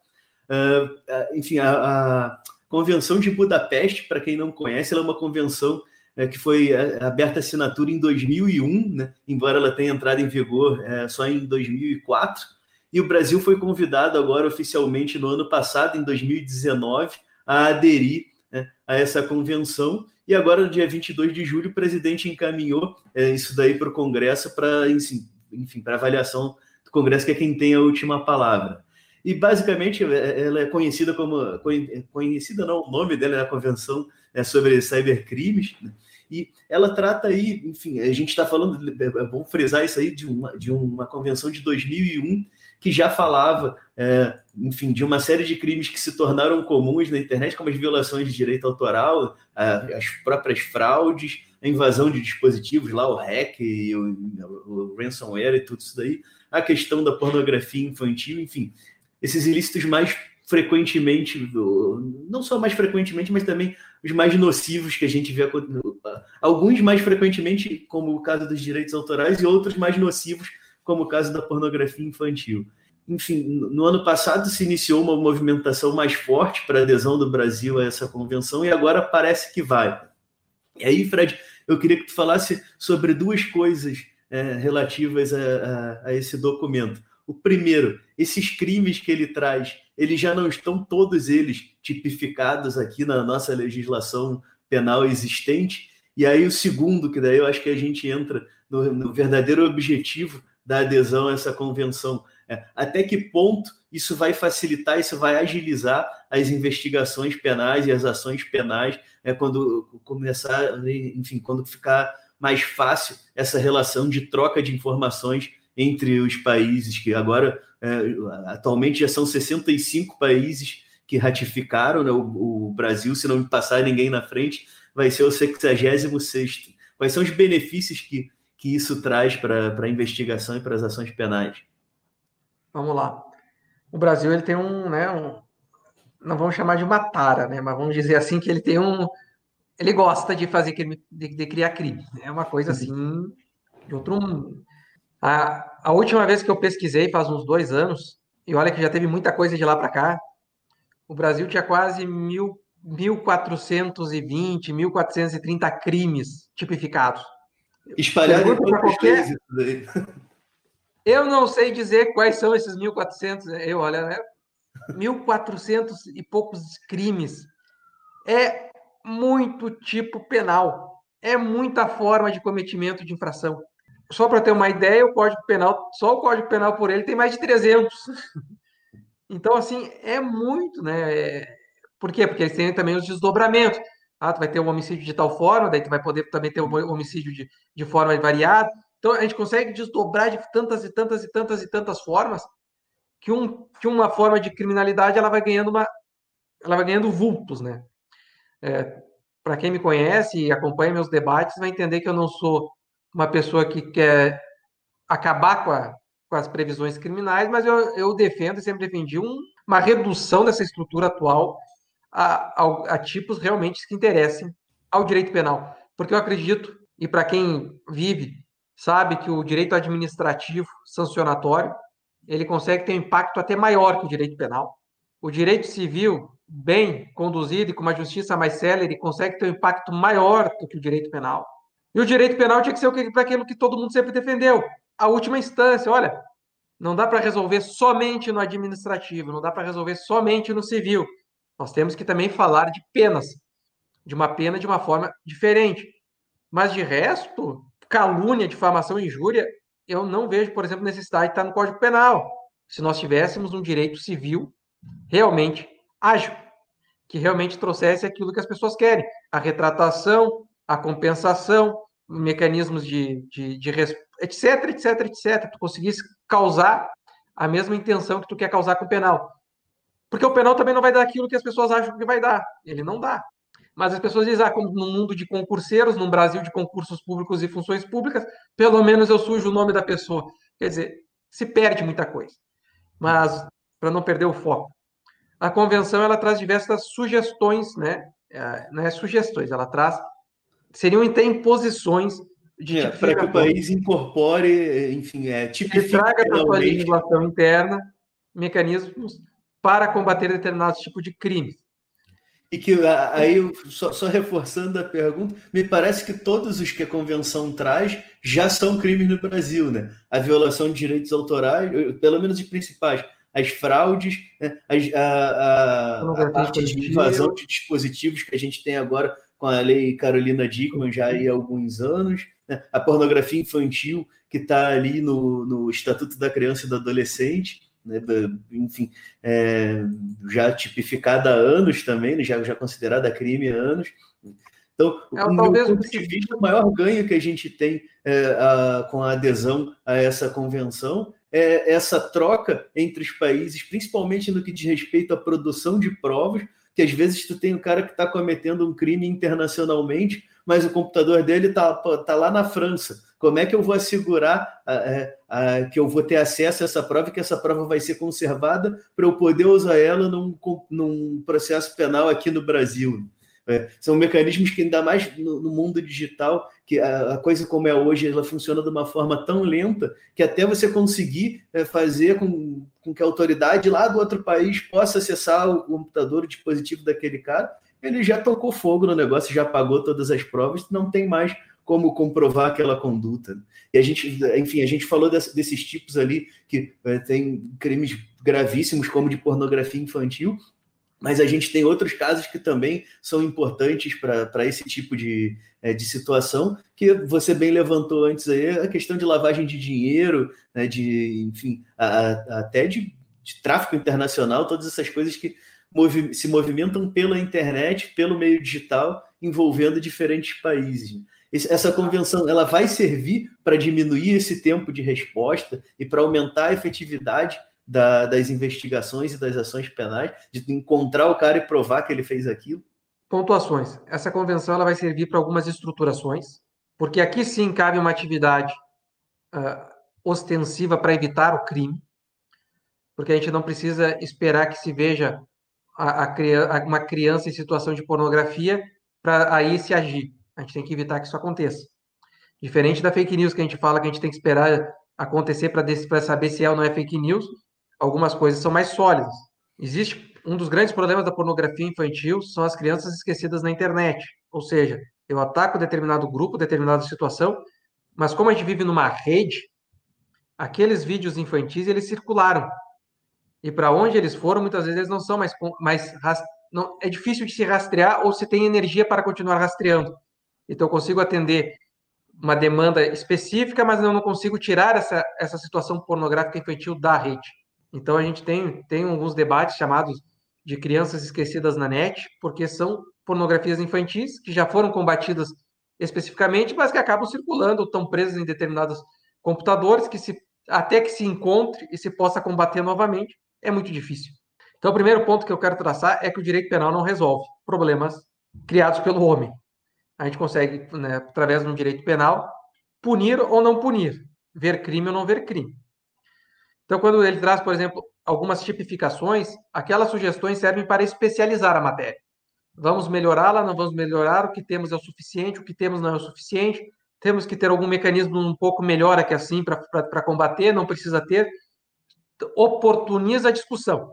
[0.50, 5.84] Uh, enfim, a, a, Convenção de Budapeste, para quem não conhece, ela é uma convenção
[6.16, 10.84] é, que foi é, aberta assinatura em 2001, né, embora ela tenha entrado em vigor
[10.84, 12.55] é, só em 2004.
[12.92, 18.70] E o Brasil foi convidado agora oficialmente no ano passado, em 2019, a aderir né,
[18.86, 20.06] a essa convenção.
[20.26, 23.92] E agora, no dia 22 de julho, o presidente encaminhou é, isso daí para o
[23.92, 24.88] Congresso, para,
[25.52, 28.84] enfim, para avaliação do Congresso, que é quem tem a última palavra.
[29.26, 31.58] E basicamente ela é conhecida como
[32.12, 35.92] conhecida não, o nome dela é a Convenção é sobre Cybercrimes, né?
[36.30, 38.78] e ela trata aí, enfim, a gente está falando,
[39.28, 42.46] vamos frisar isso aí de uma, de uma convenção de 2001
[42.86, 47.18] que já falava, é, enfim, de uma série de crimes que se tornaram comuns na
[47.18, 53.12] internet, como as violações de direito autoral, as próprias fraudes, a invasão de dispositivos lá,
[53.12, 58.72] o hack, o, o ransomware e tudo isso daí, a questão da pornografia infantil, enfim,
[59.20, 61.50] esses ilícitos mais frequentemente,
[62.30, 65.42] não só mais frequentemente, mas também os mais nocivos que a gente vê,
[66.40, 70.48] alguns mais frequentemente, como o caso dos direitos autorais, e outros mais nocivos,
[70.86, 72.64] como o caso da pornografia infantil.
[73.08, 77.78] Enfim, no ano passado se iniciou uma movimentação mais forte para a adesão do Brasil
[77.78, 80.00] a essa convenção e agora parece que vai.
[80.78, 86.08] E aí, Fred, eu queria que tu falasse sobre duas coisas é, relativas a, a,
[86.08, 87.02] a esse documento.
[87.26, 93.04] O primeiro, esses crimes que ele traz, eles já não estão todos eles tipificados aqui
[93.04, 95.90] na nossa legislação penal existente.
[96.16, 99.64] E aí o segundo, que daí eu acho que a gente entra no, no verdadeiro
[99.64, 102.24] objetivo da adesão a essa convenção.
[102.48, 108.04] É, até que ponto isso vai facilitar, isso vai agilizar as investigações penais e as
[108.04, 114.74] ações penais, é, quando começar, enfim, quando ficar mais fácil essa relação de troca de
[114.74, 117.88] informações entre os países, que agora, é,
[118.46, 122.10] atualmente já são 65 países que ratificaram, né?
[122.10, 127.22] o, o, Brasil, se não passar ninguém na frente, vai ser o 66 Quais são
[127.22, 131.62] os benefícios que, que isso traz para a investigação e para as ações penais?
[132.72, 133.22] Vamos lá.
[133.90, 135.40] O Brasil ele tem um, né, um,
[136.20, 139.06] não vamos chamar de uma tara, né, mas vamos dizer assim que ele tem um,
[139.78, 142.04] ele gosta de fazer crime, de, de criar crime.
[142.22, 143.32] É uma coisa assim
[143.86, 144.64] de outro mundo.
[145.20, 148.90] A, a última vez que eu pesquisei, faz uns dois anos, e olha que já
[148.90, 150.20] teve muita coisa de lá para cá,
[151.08, 157.22] o Brasil tinha quase mil, 1.420, 1.430 crimes tipificados.
[157.96, 159.36] Espalhado em qualquer...
[161.04, 164.18] Eu não sei dizer quais são esses 1.400, eu, olha, né?
[164.90, 167.46] 1.400 e poucos crimes.
[168.26, 168.70] É
[169.04, 171.00] muito tipo penal.
[171.22, 173.62] É muita forma de cometimento de infração
[174.12, 177.14] só para ter uma ideia, o Código Penal, só o Código Penal por ele tem
[177.14, 177.92] mais de 300.
[179.28, 181.12] Então, assim, é muito, né?
[181.12, 181.56] É...
[181.98, 182.28] Por quê?
[182.28, 183.76] Porque eles têm também os desdobramentos.
[184.18, 186.60] Ah, tu vai ter um homicídio de tal forma, daí tu vai poder também ter
[186.60, 188.70] um homicídio de, de forma variada.
[188.98, 192.42] Então, a gente consegue desdobrar de tantas e tantas e tantas e tantas formas
[193.20, 195.86] que, um, que uma forma de criminalidade ela vai ganhando uma
[196.64, 197.84] ela vai ganhando vultos, né?
[198.62, 199.02] É,
[199.44, 202.70] para quem me conhece e acompanha meus debates, vai entender que eu não sou
[203.14, 204.42] uma pessoa que quer
[205.08, 205.94] acabar com, a,
[206.28, 210.62] com as previsões criminais, mas eu, eu defendo e sempre defendi um, uma redução dessa
[210.62, 211.58] estrutura atual
[212.16, 214.50] a, a, a tipos realmente que interessem
[214.90, 215.76] ao direito penal.
[215.94, 218.42] Porque eu acredito, e para quem vive,
[218.74, 221.74] sabe que o direito administrativo sancionatório
[222.26, 224.74] ele consegue ter um impacto até maior que o direito penal.
[225.20, 229.92] O direito civil, bem conduzido e com uma justiça mais célere, consegue ter um impacto
[229.92, 231.46] maior do que o direito penal.
[231.94, 234.64] E o direito penal tinha que ser para aquilo que todo mundo sempre defendeu.
[234.98, 236.18] A última instância, olha,
[236.80, 241.06] não dá para resolver somente no administrativo, não dá para resolver somente no civil.
[241.58, 243.26] Nós temos que também falar de penas,
[244.04, 245.86] de uma pena de uma forma diferente.
[246.50, 249.46] Mas de resto, calúnia, difamação, injúria,
[249.88, 252.30] eu não vejo, por exemplo, necessidade de estar no Código Penal.
[252.68, 254.52] Se nós tivéssemos um direito civil
[255.08, 255.68] realmente
[256.00, 256.34] ágil,
[257.08, 263.58] que realmente trouxesse aquilo que as pessoas querem, a retratação, a compensação, mecanismos de, de,
[263.58, 263.70] de
[264.20, 266.90] etc, etc, etc, tu conseguisse causar
[267.34, 269.30] a mesma intenção que tu quer causar com o penal.
[270.16, 272.42] Porque o penal também não vai dar aquilo que as pessoas acham que vai dar.
[272.64, 273.22] Ele não dá.
[273.74, 277.42] Mas as pessoas dizem, ah, como no mundo de concurseiros, no Brasil de concursos públicos
[277.42, 278.24] e funções públicas,
[278.56, 280.26] pelo menos eu sujo o nome da pessoa.
[280.58, 280.94] Quer dizer,
[281.30, 282.34] se perde muita coisa.
[282.98, 283.46] Mas,
[283.78, 284.74] para não perder o foco,
[285.38, 288.08] a convenção ela traz diversas sugestões, né?
[288.30, 290.00] É, não é sugestões, ela traz
[290.72, 292.18] seriam até imposições
[292.58, 297.22] de é, para que o país incorpore, enfim, é, tipifique traga para a sua legislação
[297.22, 297.78] interna
[298.34, 299.20] mecanismos
[299.66, 301.56] para combater determinados tipos de crimes.
[302.52, 302.78] E que
[303.12, 307.98] aí, só, só, reforçando a pergunta, me parece que todos os que a convenção traz
[308.22, 309.90] já são crimes no Brasil, né?
[310.08, 311.68] A violação de direitos autorais,
[312.00, 313.04] pelo menos os principais,
[313.34, 314.56] as fraudes, né?
[314.68, 319.48] a, a, a, a parte de invasão de dispositivos que a gente tem agora com
[319.48, 322.62] a lei Carolina Dickman já há alguns anos, né?
[322.72, 328.02] a pornografia infantil que está ali no, no Estatuto da Criança e do Adolescente, né,
[328.50, 328.90] enfim,
[329.22, 329.84] é,
[330.28, 333.92] já tipificada há anos também, né, já, já considerada crime há anos.
[334.74, 338.26] Então, é, o talvez ponto de vista, o maior ganho que a gente tem é,
[338.38, 344.42] a, com a adesão a essa convenção é essa troca entre os países, principalmente no
[344.42, 346.42] que diz respeito à produção de provas,
[346.74, 350.70] que às vezes tu tem um cara que está cometendo um crime internacionalmente, mas o
[350.70, 353.04] computador dele está tá lá na França.
[353.18, 354.62] Como é que eu vou assegurar
[355.72, 358.78] que eu vou ter acesso a essa prova e que essa prova vai ser conservada
[358.94, 360.38] para eu poder usar ela num,
[360.70, 363.08] num processo penal aqui no Brasil?
[363.48, 367.68] É, são mecanismos que, ainda mais no, no mundo digital, que a, a, coisa como
[367.68, 372.18] é hoje, ela funciona de uma forma tão lenta que até você conseguir é, fazer
[372.18, 376.84] com, com que a autoridade lá do outro país possa acessar o computador, o dispositivo
[376.84, 377.52] daquele cara,
[377.82, 381.94] ele já tocou fogo no negócio, já pagou todas as provas, não tem mais como
[381.94, 383.36] comprovar aquela conduta.
[383.74, 387.98] E a gente, enfim, a gente falou desse, desses tipos ali que é, tem crimes
[388.22, 390.38] gravíssimos, como de pornografia infantil,
[391.00, 395.74] mas a gente tem outros casos que também são importantes para esse tipo de, é,
[395.74, 400.66] de situação, que você bem levantou antes aí, a questão de lavagem de dinheiro, né,
[400.66, 405.36] de, enfim, a, a, até de, de, tráfico internacional, todas essas coisas que
[405.76, 410.98] movi se movimentam pela internet, pelo meio digital, envolvendo diferentes países.
[411.32, 416.52] Essa convenção ela vai servir para diminuir esse tempo de resposta e para aumentar a
[416.54, 421.92] efetividade da, das investigações e das ações penais, de encontrar o cara e provar que
[421.92, 422.64] ele fez aquilo?
[423.08, 423.78] Pontuações.
[423.86, 426.40] Essa convenção ela vai servir para algumas estruturações,
[426.78, 428.54] porque aqui sim cabe uma atividade
[429.34, 429.68] uh,
[430.04, 431.82] ostensiva para evitar o crime,
[432.96, 435.20] porque a gente não precisa esperar que se veja
[435.76, 438.62] a, a, uma criança em situação de pornografia
[439.02, 440.12] para aí se agir.
[440.36, 441.66] A gente tem que evitar que isso aconteça.
[442.40, 445.50] Diferente da fake news que a gente fala que a gente tem que esperar acontecer
[445.50, 447.24] para saber se é ou não é fake news,
[447.78, 449.12] algumas coisas são mais sólidas.
[449.58, 454.04] Existe um dos grandes problemas da pornografia infantil são as crianças esquecidas na internet.
[454.30, 457.36] Ou seja, eu ataco determinado grupo, determinada situação,
[457.94, 459.40] mas como a gente vive numa rede,
[460.36, 462.48] aqueles vídeos infantis eles circularam.
[463.46, 465.94] E para onde eles foram, muitas vezes eles não são mais, mais
[466.52, 469.96] não, é difícil de se rastrear ou se tem energia para continuar rastreando.
[470.48, 471.54] Então eu consigo atender
[472.20, 477.28] uma demanda específica, mas eu não consigo tirar essa, essa situação pornográfica infantil da rede.
[477.72, 479.96] Então a gente tem, tem alguns debates chamados
[480.44, 485.28] de crianças esquecidas na net, porque são pornografias infantis que já foram combatidas
[485.78, 488.82] especificamente, mas que acabam circulando, estão presas em determinados
[489.22, 490.18] computadores, que se,
[490.48, 493.14] até que se encontre e se possa combater novamente,
[493.46, 494.12] é muito difícil.
[494.58, 497.24] Então, o primeiro ponto que eu quero traçar é que o direito penal não resolve
[497.44, 497.94] problemas
[498.46, 499.30] criados pelo homem.
[499.98, 502.28] A gente consegue, né, através de um direito penal,
[502.82, 504.02] punir ou não punir,
[504.34, 505.54] ver crime ou não ver crime.
[506.64, 511.96] Então, quando ele traz, por exemplo, algumas tipificações, aquelas sugestões servem para especializar a matéria.
[512.54, 515.90] Vamos melhorá-la, não vamos melhorar, o que temos é o suficiente, o que temos não
[515.90, 516.60] é o suficiente,
[517.00, 521.28] temos que ter algum mecanismo um pouco melhor aqui assim para combater, não precisa ter.
[522.36, 523.92] Oportuniza a discussão.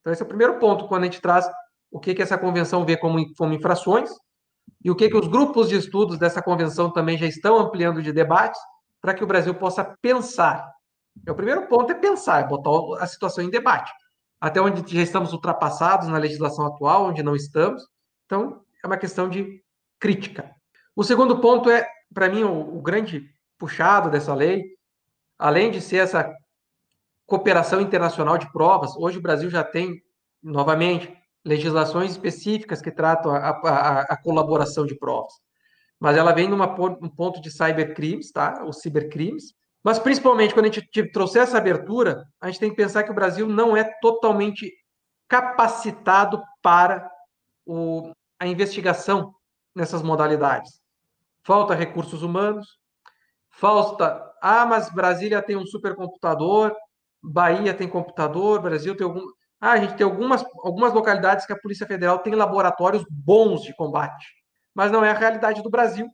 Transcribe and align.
Então, 0.00 0.12
esse 0.12 0.22
é 0.22 0.24
o 0.24 0.28
primeiro 0.28 0.58
ponto, 0.58 0.86
quando 0.86 1.02
a 1.02 1.06
gente 1.06 1.20
traz 1.20 1.48
o 1.90 2.00
que, 2.00 2.14
que 2.14 2.22
essa 2.22 2.38
convenção 2.38 2.84
vê 2.84 2.96
como, 2.96 3.34
como 3.34 3.54
infrações 3.54 4.10
e 4.84 4.90
o 4.90 4.96
que, 4.96 5.08
que 5.08 5.16
os 5.16 5.28
grupos 5.28 5.68
de 5.68 5.76
estudos 5.76 6.18
dessa 6.18 6.42
convenção 6.42 6.92
também 6.92 7.18
já 7.18 7.26
estão 7.26 7.58
ampliando 7.58 8.02
de 8.02 8.12
debates 8.12 8.60
para 9.00 9.14
que 9.14 9.24
o 9.24 9.26
Brasil 9.26 9.54
possa 9.54 9.84
pensar 10.00 10.76
o 11.28 11.34
primeiro 11.34 11.66
ponto 11.66 11.90
é 11.90 11.94
pensar, 11.94 12.40
é 12.40 12.46
botar 12.46 13.02
a 13.02 13.06
situação 13.06 13.42
em 13.42 13.50
debate. 13.50 13.90
Até 14.40 14.60
onde 14.60 14.94
já 14.94 15.02
estamos 15.02 15.32
ultrapassados 15.32 16.08
na 16.08 16.18
legislação 16.18 16.66
atual, 16.66 17.06
onde 17.06 17.22
não 17.22 17.34
estamos. 17.34 17.82
Então, 18.26 18.62
é 18.82 18.86
uma 18.86 18.98
questão 18.98 19.28
de 19.28 19.62
crítica. 19.98 20.50
O 20.94 21.02
segundo 21.02 21.40
ponto 21.40 21.70
é, 21.70 21.88
para 22.12 22.28
mim, 22.28 22.42
o, 22.42 22.76
o 22.76 22.82
grande 22.82 23.28
puxado 23.58 24.10
dessa 24.10 24.34
lei, 24.34 24.64
além 25.38 25.70
de 25.70 25.80
ser 25.80 25.96
essa 25.96 26.32
cooperação 27.26 27.80
internacional 27.80 28.38
de 28.38 28.50
provas, 28.52 28.96
hoje 28.96 29.18
o 29.18 29.22
Brasil 29.22 29.50
já 29.50 29.64
tem, 29.64 30.02
novamente, 30.42 31.12
legislações 31.44 32.12
específicas 32.12 32.80
que 32.80 32.90
tratam 32.90 33.32
a, 33.32 33.50
a, 33.50 34.00
a 34.02 34.16
colaboração 34.16 34.86
de 34.86 34.96
provas. 34.96 35.32
Mas 35.98 36.16
ela 36.16 36.32
vem 36.32 36.48
numa, 36.48 36.66
num 37.00 37.08
ponto 37.08 37.40
de 37.40 37.50
cybercrimes, 37.50 38.30
tá? 38.30 38.64
Os 38.64 38.80
cibercrimes, 38.80 39.54
mas, 39.86 40.00
principalmente, 40.00 40.52
quando 40.52 40.66
a 40.66 40.68
gente 40.68 41.12
trouxer 41.12 41.42
essa 41.42 41.58
abertura, 41.58 42.26
a 42.40 42.48
gente 42.48 42.58
tem 42.58 42.70
que 42.70 42.74
pensar 42.74 43.04
que 43.04 43.10
o 43.12 43.14
Brasil 43.14 43.46
não 43.46 43.76
é 43.76 43.84
totalmente 44.00 44.72
capacitado 45.28 46.42
para 46.60 47.08
o, 47.64 48.10
a 48.36 48.48
investigação 48.48 49.32
nessas 49.72 50.02
modalidades. 50.02 50.80
Falta 51.44 51.72
recursos 51.72 52.24
humanos, 52.24 52.66
falta. 53.48 54.28
Ah, 54.42 54.66
mas 54.66 54.92
Brasília 54.92 55.40
tem 55.40 55.54
um 55.54 55.64
supercomputador, 55.64 56.74
Bahia 57.26 57.74
tem 57.74 57.88
computador, 57.88 58.62
Brasil 58.62 58.96
tem 58.96 59.04
algum. 59.04 59.20
Ah, 59.60 59.72
a 59.72 59.78
gente 59.78 59.96
tem 59.96 60.04
algumas, 60.04 60.44
algumas 60.62 60.92
localidades 60.92 61.44
que 61.44 61.52
a 61.52 61.58
Polícia 61.58 61.86
Federal 61.86 62.20
tem 62.20 62.34
laboratórios 62.34 63.04
bons 63.10 63.62
de 63.62 63.74
combate, 63.74 64.26
mas 64.74 64.92
não 64.92 65.04
é 65.04 65.10
a 65.10 65.14
realidade 65.14 65.62
do 65.62 65.70
Brasil, 65.70 66.08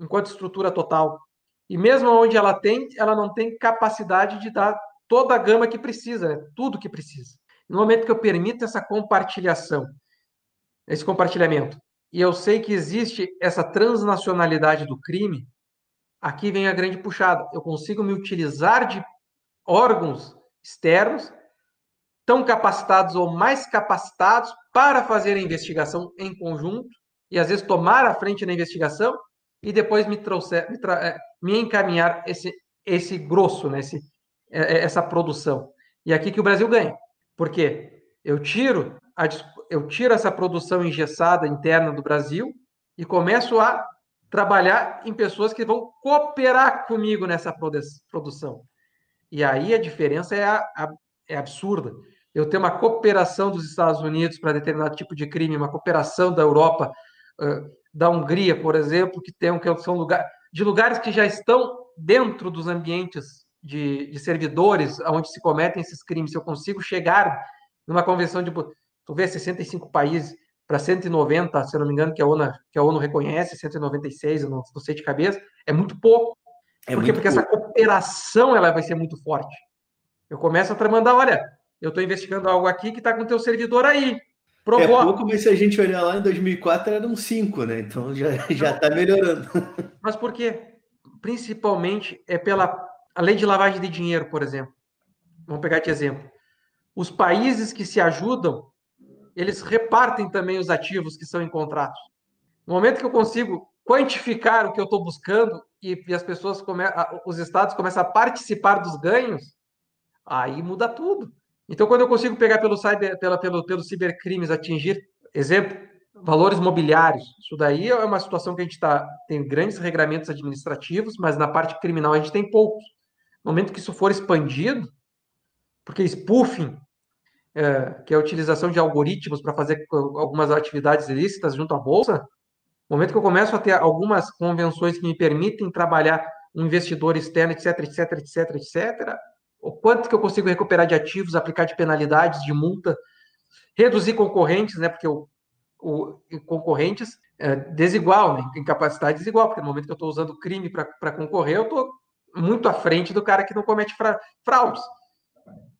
enquanto 0.00 0.26
estrutura 0.26 0.70
total. 0.70 1.20
E 1.68 1.76
mesmo 1.76 2.08
onde 2.08 2.36
ela 2.36 2.54
tem, 2.54 2.88
ela 2.96 3.14
não 3.14 3.32
tem 3.32 3.58
capacidade 3.58 4.40
de 4.40 4.50
dar 4.50 4.78
toda 5.08 5.34
a 5.34 5.38
gama 5.38 5.66
que 5.66 5.78
precisa, 5.78 6.28
né? 6.28 6.44
tudo 6.54 6.78
que 6.78 6.88
precisa. 6.88 7.36
No 7.68 7.78
momento 7.78 8.04
que 8.04 8.10
eu 8.10 8.18
permito 8.18 8.64
essa 8.64 8.82
compartilhação, 8.82 9.86
esse 10.86 11.04
compartilhamento, 11.04 11.78
e 12.12 12.20
eu 12.20 12.32
sei 12.32 12.60
que 12.60 12.72
existe 12.72 13.28
essa 13.40 13.64
transnacionalidade 13.64 14.86
do 14.86 14.98
crime, 14.98 15.46
aqui 16.20 16.52
vem 16.52 16.68
a 16.68 16.72
grande 16.72 16.98
puxada. 16.98 17.46
Eu 17.52 17.60
consigo 17.60 18.02
me 18.02 18.12
utilizar 18.12 18.86
de 18.86 19.04
órgãos 19.66 20.36
externos 20.64 21.32
tão 22.26 22.42
capacitados 22.42 23.14
ou 23.14 23.32
mais 23.32 23.66
capacitados 23.66 24.52
para 24.72 25.04
fazer 25.04 25.34
a 25.34 25.40
investigação 25.40 26.10
em 26.18 26.36
conjunto 26.36 26.88
e 27.30 27.38
às 27.38 27.48
vezes 27.48 27.66
tomar 27.66 28.06
a 28.06 28.14
frente 28.14 28.46
na 28.46 28.52
investigação 28.52 29.14
e 29.62 29.72
depois 29.72 30.06
me 30.06 30.16
trouxer, 30.16 30.70
me, 30.70 30.80
tra 30.80 30.94
é, 31.04 31.16
me 31.42 31.58
encaminhar 31.58 32.22
esse 32.26 32.52
esse 32.84 33.16
grosso, 33.16 33.68
né, 33.70 33.80
esse, 33.80 33.98
é, 34.50 34.78
essa 34.78 35.02
produção. 35.02 35.70
E 36.04 36.12
aqui 36.12 36.30
que 36.30 36.40
o 36.40 36.42
Brasil 36.42 36.68
ganha. 36.68 36.94
Porque 37.36 38.02
eu 38.22 38.38
tiro, 38.38 38.96
a, 39.16 39.26
eu 39.70 39.88
tiro 39.88 40.14
essa 40.14 40.30
produção 40.30 40.84
engessada 40.84 41.46
interna 41.46 41.92
do 41.92 42.02
Brasil 42.02 42.52
e 42.96 43.04
começo 43.04 43.58
a 43.58 43.84
trabalhar 44.30 45.02
em 45.04 45.14
pessoas 45.14 45.52
que 45.52 45.64
vão 45.64 45.90
cooperar 46.02 46.86
comigo 46.86 47.26
nessa 47.26 47.54
produção. 48.10 48.62
E 49.30 49.42
aí 49.42 49.74
a 49.74 49.78
diferença 49.78 50.34
é, 50.34 50.44
a, 50.44 50.58
a, 50.76 50.88
é 51.28 51.36
absurda. 51.36 51.92
Eu 52.34 52.48
tenho 52.48 52.62
uma 52.62 52.78
cooperação 52.78 53.50
dos 53.50 53.64
Estados 53.64 54.00
Unidos 54.00 54.38
para 54.38 54.52
determinado 54.52 54.96
tipo 54.96 55.14
de 55.14 55.26
crime, 55.26 55.56
uma 55.56 55.70
cooperação 55.70 56.32
da 56.32 56.42
Europa, 56.42 56.90
uh, 57.40 57.70
da 57.92 58.10
Hungria, 58.10 58.60
por 58.60 58.74
exemplo, 58.74 59.22
que 59.22 59.32
tem 59.32 59.56
que 59.58 59.78
são 59.78 59.96
lugar, 59.96 60.24
de 60.52 60.64
lugares 60.64 60.98
que 60.98 61.12
já 61.12 61.24
estão 61.24 61.78
dentro 61.96 62.50
dos 62.50 62.66
ambientes 62.66 63.44
de, 63.62 64.10
de 64.10 64.18
servidores 64.18 64.98
onde 65.00 65.30
se 65.30 65.40
cometem 65.40 65.80
esses 65.80 66.02
crimes, 66.02 66.32
se 66.32 66.36
eu 66.36 66.42
consigo 66.42 66.82
chegar 66.82 67.40
numa 67.86 68.02
convenção 68.02 68.42
de 68.42 68.52
tu 68.52 69.14
vê 69.14 69.28
65 69.28 69.90
países 69.90 70.34
para 70.66 70.78
190, 70.78 71.64
se 71.64 71.76
eu 71.76 71.80
não 71.80 71.86
me 71.86 71.92
engano, 71.92 72.14
que 72.14 72.22
a 72.22 72.26
ONU, 72.26 72.50
que 72.72 72.78
a 72.78 72.82
ONU 72.82 72.98
reconhece, 72.98 73.56
196, 73.56 74.42
eu 74.42 74.50
não, 74.50 74.62
não 74.74 74.82
sei 74.82 74.94
de 74.94 75.02
cabeça, 75.02 75.40
é 75.66 75.72
muito 75.72 75.98
pouco. 76.00 76.36
É 76.86 76.94
Por 76.94 77.04
quê? 77.04 77.12
Porque 77.12 77.28
pouco. 77.28 77.40
essa 77.40 77.48
cooperação 77.48 78.56
ela 78.56 78.70
vai 78.70 78.82
ser 78.82 78.94
muito 78.94 79.16
forte. 79.22 79.54
Eu 80.28 80.38
começo 80.38 80.72
a 80.72 80.88
mandar, 80.88 81.14
olha, 81.14 81.42
eu 81.80 81.88
estou 81.88 82.02
investigando 82.02 82.48
algo 82.48 82.66
aqui 82.66 82.92
que 82.92 82.98
está 82.98 83.12
com 83.12 83.22
o 83.22 83.26
teu 83.26 83.38
servidor 83.38 83.84
aí. 83.84 84.18
Provou. 84.64 85.00
É 85.00 85.04
pouco, 85.04 85.26
mas 85.26 85.42
se 85.42 85.48
a 85.48 85.54
gente 85.54 85.78
olhar 85.80 86.02
lá 86.02 86.16
em 86.16 86.22
2004 86.22 86.94
eram 86.94 87.14
5, 87.14 87.64
né? 87.64 87.80
Então 87.80 88.14
já 88.14 88.34
está 88.70 88.88
melhorando. 88.88 89.46
Mas 90.00 90.16
por 90.16 90.32
quê? 90.32 90.78
Principalmente 91.20 92.22
é 92.26 92.38
pela 92.38 92.82
a 93.14 93.20
lei 93.20 93.36
de 93.36 93.44
lavagem 93.44 93.80
de 93.80 93.88
dinheiro, 93.88 94.30
por 94.30 94.42
exemplo. 94.42 94.72
Vamos 95.46 95.60
pegar 95.60 95.80
de 95.80 95.90
exemplo. 95.90 96.28
Os 96.96 97.10
países 97.10 97.72
que 97.72 97.84
se 97.84 98.00
ajudam, 98.00 98.66
eles 99.36 99.60
repartem 99.60 100.30
também 100.30 100.58
os 100.58 100.70
ativos 100.70 101.16
que 101.16 101.26
são 101.26 101.42
encontrados. 101.42 101.98
No 102.66 102.74
momento 102.74 102.98
que 102.98 103.04
eu 103.04 103.10
consigo 103.10 103.68
quantificar 103.84 104.66
o 104.66 104.72
que 104.72 104.80
eu 104.80 104.84
estou 104.84 105.04
buscando 105.04 105.62
e, 105.82 106.02
e, 106.08 106.14
as 106.14 106.22
pessoas 106.22 106.62
come, 106.62 106.84
os 107.26 107.38
estados 107.38 107.74
começam 107.74 108.02
a 108.02 108.06
participar 108.06 108.76
dos 108.76 108.96
ganhos, 108.96 109.42
aí 110.24 110.62
muda 110.62 110.88
tudo. 110.88 111.30
Então, 111.68 111.86
quando 111.86 112.00
eu 112.00 112.08
consigo 112.08 112.36
pegar 112.36 112.58
pelo 112.58 112.76
cyber, 112.76 113.18
pela, 113.18 113.38
pelo, 113.38 113.64
pelo 113.64 113.82
cibercrimes 113.82 114.50
atingir, 114.50 115.02
exemplo, 115.34 115.76
valores 116.14 116.58
mobiliários, 116.58 117.24
isso 117.40 117.56
daí 117.56 117.88
é 117.88 117.94
uma 117.96 118.20
situação 118.20 118.54
que 118.54 118.62
a 118.62 118.64
gente 118.64 118.78
tá, 118.78 119.06
tem 119.28 119.46
grandes 119.46 119.78
regramentos 119.78 120.30
administrativos, 120.30 121.14
mas 121.18 121.36
na 121.36 121.48
parte 121.48 121.78
criminal 121.80 122.14
a 122.14 122.18
gente 122.18 122.32
tem 122.32 122.50
poucos. 122.50 122.82
No 123.44 123.50
momento 123.50 123.72
que 123.72 123.78
isso 123.78 123.92
for 123.92 124.10
expandido, 124.10 124.88
porque 125.84 126.02
spoofing, 126.06 126.76
é, 127.54 127.90
que 128.06 128.14
é 128.14 128.16
a 128.16 128.20
utilização 128.20 128.70
de 128.70 128.78
algoritmos 128.78 129.42
para 129.42 129.54
fazer 129.54 129.86
algumas 129.90 130.50
atividades 130.50 131.08
ilícitas 131.08 131.54
junto 131.54 131.74
à 131.74 131.78
bolsa, 131.78 132.26
no 132.88 132.96
momento 132.96 133.12
que 133.12 133.18
eu 133.18 133.22
começo 133.22 133.54
a 133.56 133.58
ter 133.58 133.72
algumas 133.72 134.30
convenções 134.30 134.98
que 134.98 135.06
me 135.06 135.16
permitem 135.16 135.70
trabalhar 135.70 136.26
um 136.54 136.66
investidor 136.66 137.16
externo, 137.16 137.52
etc, 137.52 137.78
etc, 137.80 138.12
etc, 138.12 138.56
etc, 138.56 139.16
o 139.60 139.72
quanto 139.72 140.08
que 140.08 140.14
eu 140.14 140.20
consigo 140.20 140.48
recuperar 140.48 140.86
de 140.86 140.94
ativos, 140.94 141.34
aplicar 141.34 141.64
de 141.64 141.74
penalidades, 141.74 142.42
de 142.42 142.52
multa, 142.52 142.96
reduzir 143.76 144.12
concorrentes, 144.12 144.76
né? 144.76 144.88
Porque 144.88 145.08
o, 145.08 145.26
o 145.80 146.20
concorrentes 146.44 147.18
é 147.38 147.56
desigual, 147.56 148.34
né? 148.34 148.44
Em 148.56 148.62
capacidade 148.62 149.18
desigual, 149.18 149.48
porque 149.48 149.62
no 149.62 149.66
momento 149.66 149.86
que 149.86 149.90
eu 149.90 149.94
estou 149.94 150.08
usando 150.08 150.38
crime 150.38 150.70
para 150.70 151.12
concorrer, 151.12 151.56
eu 151.56 151.62
estou 151.62 151.88
muito 152.36 152.68
à 152.68 152.74
frente 152.74 153.12
do 153.12 153.22
cara 153.22 153.44
que 153.44 153.54
não 153.54 153.62
comete 153.62 153.94
fra 153.96 154.20
fraudes. 154.44 154.82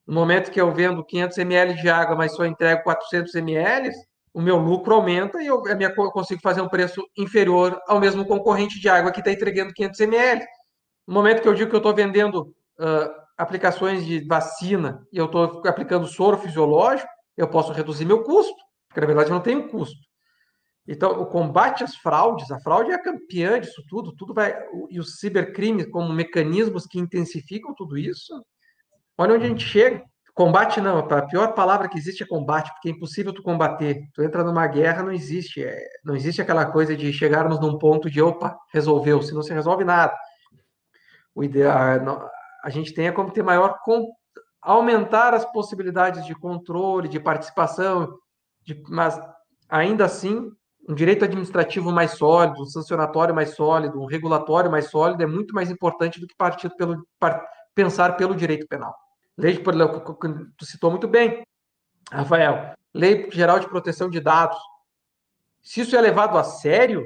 No 0.07 0.15
momento 0.15 0.51
que 0.51 0.61
eu 0.61 0.73
vendo 0.73 1.05
500 1.05 1.39
ml 1.39 1.75
de 1.75 1.89
água, 1.89 2.17
mas 2.17 2.35
só 2.35 2.45
entrego 2.45 2.83
400 2.83 3.35
ml, 3.37 3.91
o 4.35 4.43
meu 4.43 4.57
lucro 4.57 4.93
aumenta 4.95 5.41
e 5.41 5.47
eu, 5.47 5.63
minha, 5.63 5.95
eu 5.97 6.11
consigo 6.11 6.43
fazer 6.43 6.61
um 6.61 6.69
preço 6.69 7.01
inferior 7.17 7.81
ao 7.87 8.01
mesmo 8.01 8.27
concorrente 8.27 8.81
de 8.81 8.89
água 8.89 9.13
que 9.13 9.21
está 9.21 9.31
entregando 9.31 9.73
500 9.73 10.01
ml. 10.01 10.45
No 11.07 11.15
momento 11.15 11.41
que 11.41 11.47
eu 11.47 11.55
digo 11.55 11.71
que 11.71 11.77
eu 11.77 11.79
estou 11.79 11.95
vendendo 11.95 12.41
uh, 12.81 13.15
aplicações 13.39 14.05
de 14.05 14.27
vacina 14.27 15.07
e 15.13 15.19
eu 15.19 15.27
estou 15.27 15.63
aplicando 15.65 16.09
soro 16.09 16.37
fisiológico, 16.37 17.09
eu 17.37 17.49
posso 17.49 17.73
reduzir 17.73 18.05
meu 18.05 18.25
custo, 18.25 18.55
porque 18.89 19.01
na 19.01 19.07
verdade 19.07 19.31
eu 19.31 19.35
não 19.35 19.43
tenho 19.43 19.69
custo. 19.69 19.99
Então, 20.87 21.13
o 21.13 21.27
combate 21.27 21.85
às 21.85 21.95
fraudes, 21.97 22.51
a 22.51 22.59
fraude 22.59 22.91
é 22.91 22.95
a 22.95 23.03
campeã 23.03 23.61
disso 23.61 23.83
tudo, 23.89 24.15
tudo 24.15 24.35
vai. 24.35 24.55
E 24.91 24.99
os 24.99 25.19
cibercrimes 25.19 25.87
como 25.91 26.13
mecanismos 26.13 26.87
que 26.87 26.99
intensificam 26.99 27.73
tudo 27.75 27.97
isso. 27.97 28.45
Olha 29.17 29.35
onde 29.35 29.47
a 29.47 29.49
gente 29.49 29.65
chega. 29.65 30.05
Combate 30.35 30.81
não, 30.81 30.99
a 30.99 31.23
pior 31.23 31.55
palavra 31.55 31.89
que 31.89 31.97
existe 31.97 32.25
é 32.25 32.27
combate, 32.27 32.73
porque 32.73 32.89
é 32.89 32.91
impossível 32.91 33.33
tu 33.33 33.41
combater. 33.41 34.03
Tu 34.13 34.21
entra 34.21 34.43
numa 34.43 34.67
guerra, 34.67 35.05
não 35.05 35.13
existe. 35.13 35.65
É, 35.65 35.79
não 36.05 36.17
existe 36.17 36.43
aquela 36.43 36.67
coisa 36.67 36.97
de 36.97 37.13
chegarmos 37.13 37.61
num 37.61 37.79
ponto 37.79 38.11
de 38.11 38.21
opa, 38.21 38.59
resolveu, 38.73 39.23
se 39.23 39.33
não 39.33 39.43
se 39.43 39.55
resolve 39.55 39.85
nada. 39.85 40.13
O 41.33 41.45
ideal, 41.45 42.29
a 42.65 42.71
gente 42.71 42.93
tem 42.93 43.07
é 43.07 43.13
como 43.13 43.31
ter 43.31 43.45
maior 43.45 43.79
aumentar 44.61 45.35
as 45.35 45.45
possibilidades 45.53 46.27
de 46.27 46.35
controle, 46.35 47.09
de 47.09 47.21
participação, 47.21 48.19
de, 48.65 48.83
mas 48.89 49.21
ainda 49.69 50.05
assim 50.05 50.51
um 50.89 50.95
direito 50.95 51.25
administrativo 51.25 51.93
mais 51.93 52.13
sólido, 52.13 52.61
um 52.61 52.67
sancionatório 52.67 53.35
mais 53.35 53.55
sólido, 53.55 54.01
um 54.01 54.07
regulatório 54.07 54.71
mais 54.71 54.91
sólido 54.91 55.23
é 55.23 55.27
muito 55.27 55.55
mais 55.55 55.71
importante 55.71 56.21
do 56.21 56.27
que 56.27 56.35
partir 56.37 56.71
pelo, 56.77 57.07
pensar 57.75 58.17
pelo 58.17 58.35
direito 58.35 58.67
penal. 58.67 58.95
Lei 59.37 59.53
de, 59.55 59.63
tu 60.57 60.65
citou 60.65 60.91
muito 60.91 61.09
bem, 61.09 61.45
Rafael, 62.11 62.75
Lei 62.93 63.29
Geral 63.31 63.59
de 63.59 63.69
Proteção 63.69 64.09
de 64.09 64.21
Dados. 64.21 64.59
Se 65.63 65.81
isso 65.81 65.97
é 65.97 66.01
levado 66.01 66.39
a 66.39 66.45
sério, 66.45 67.05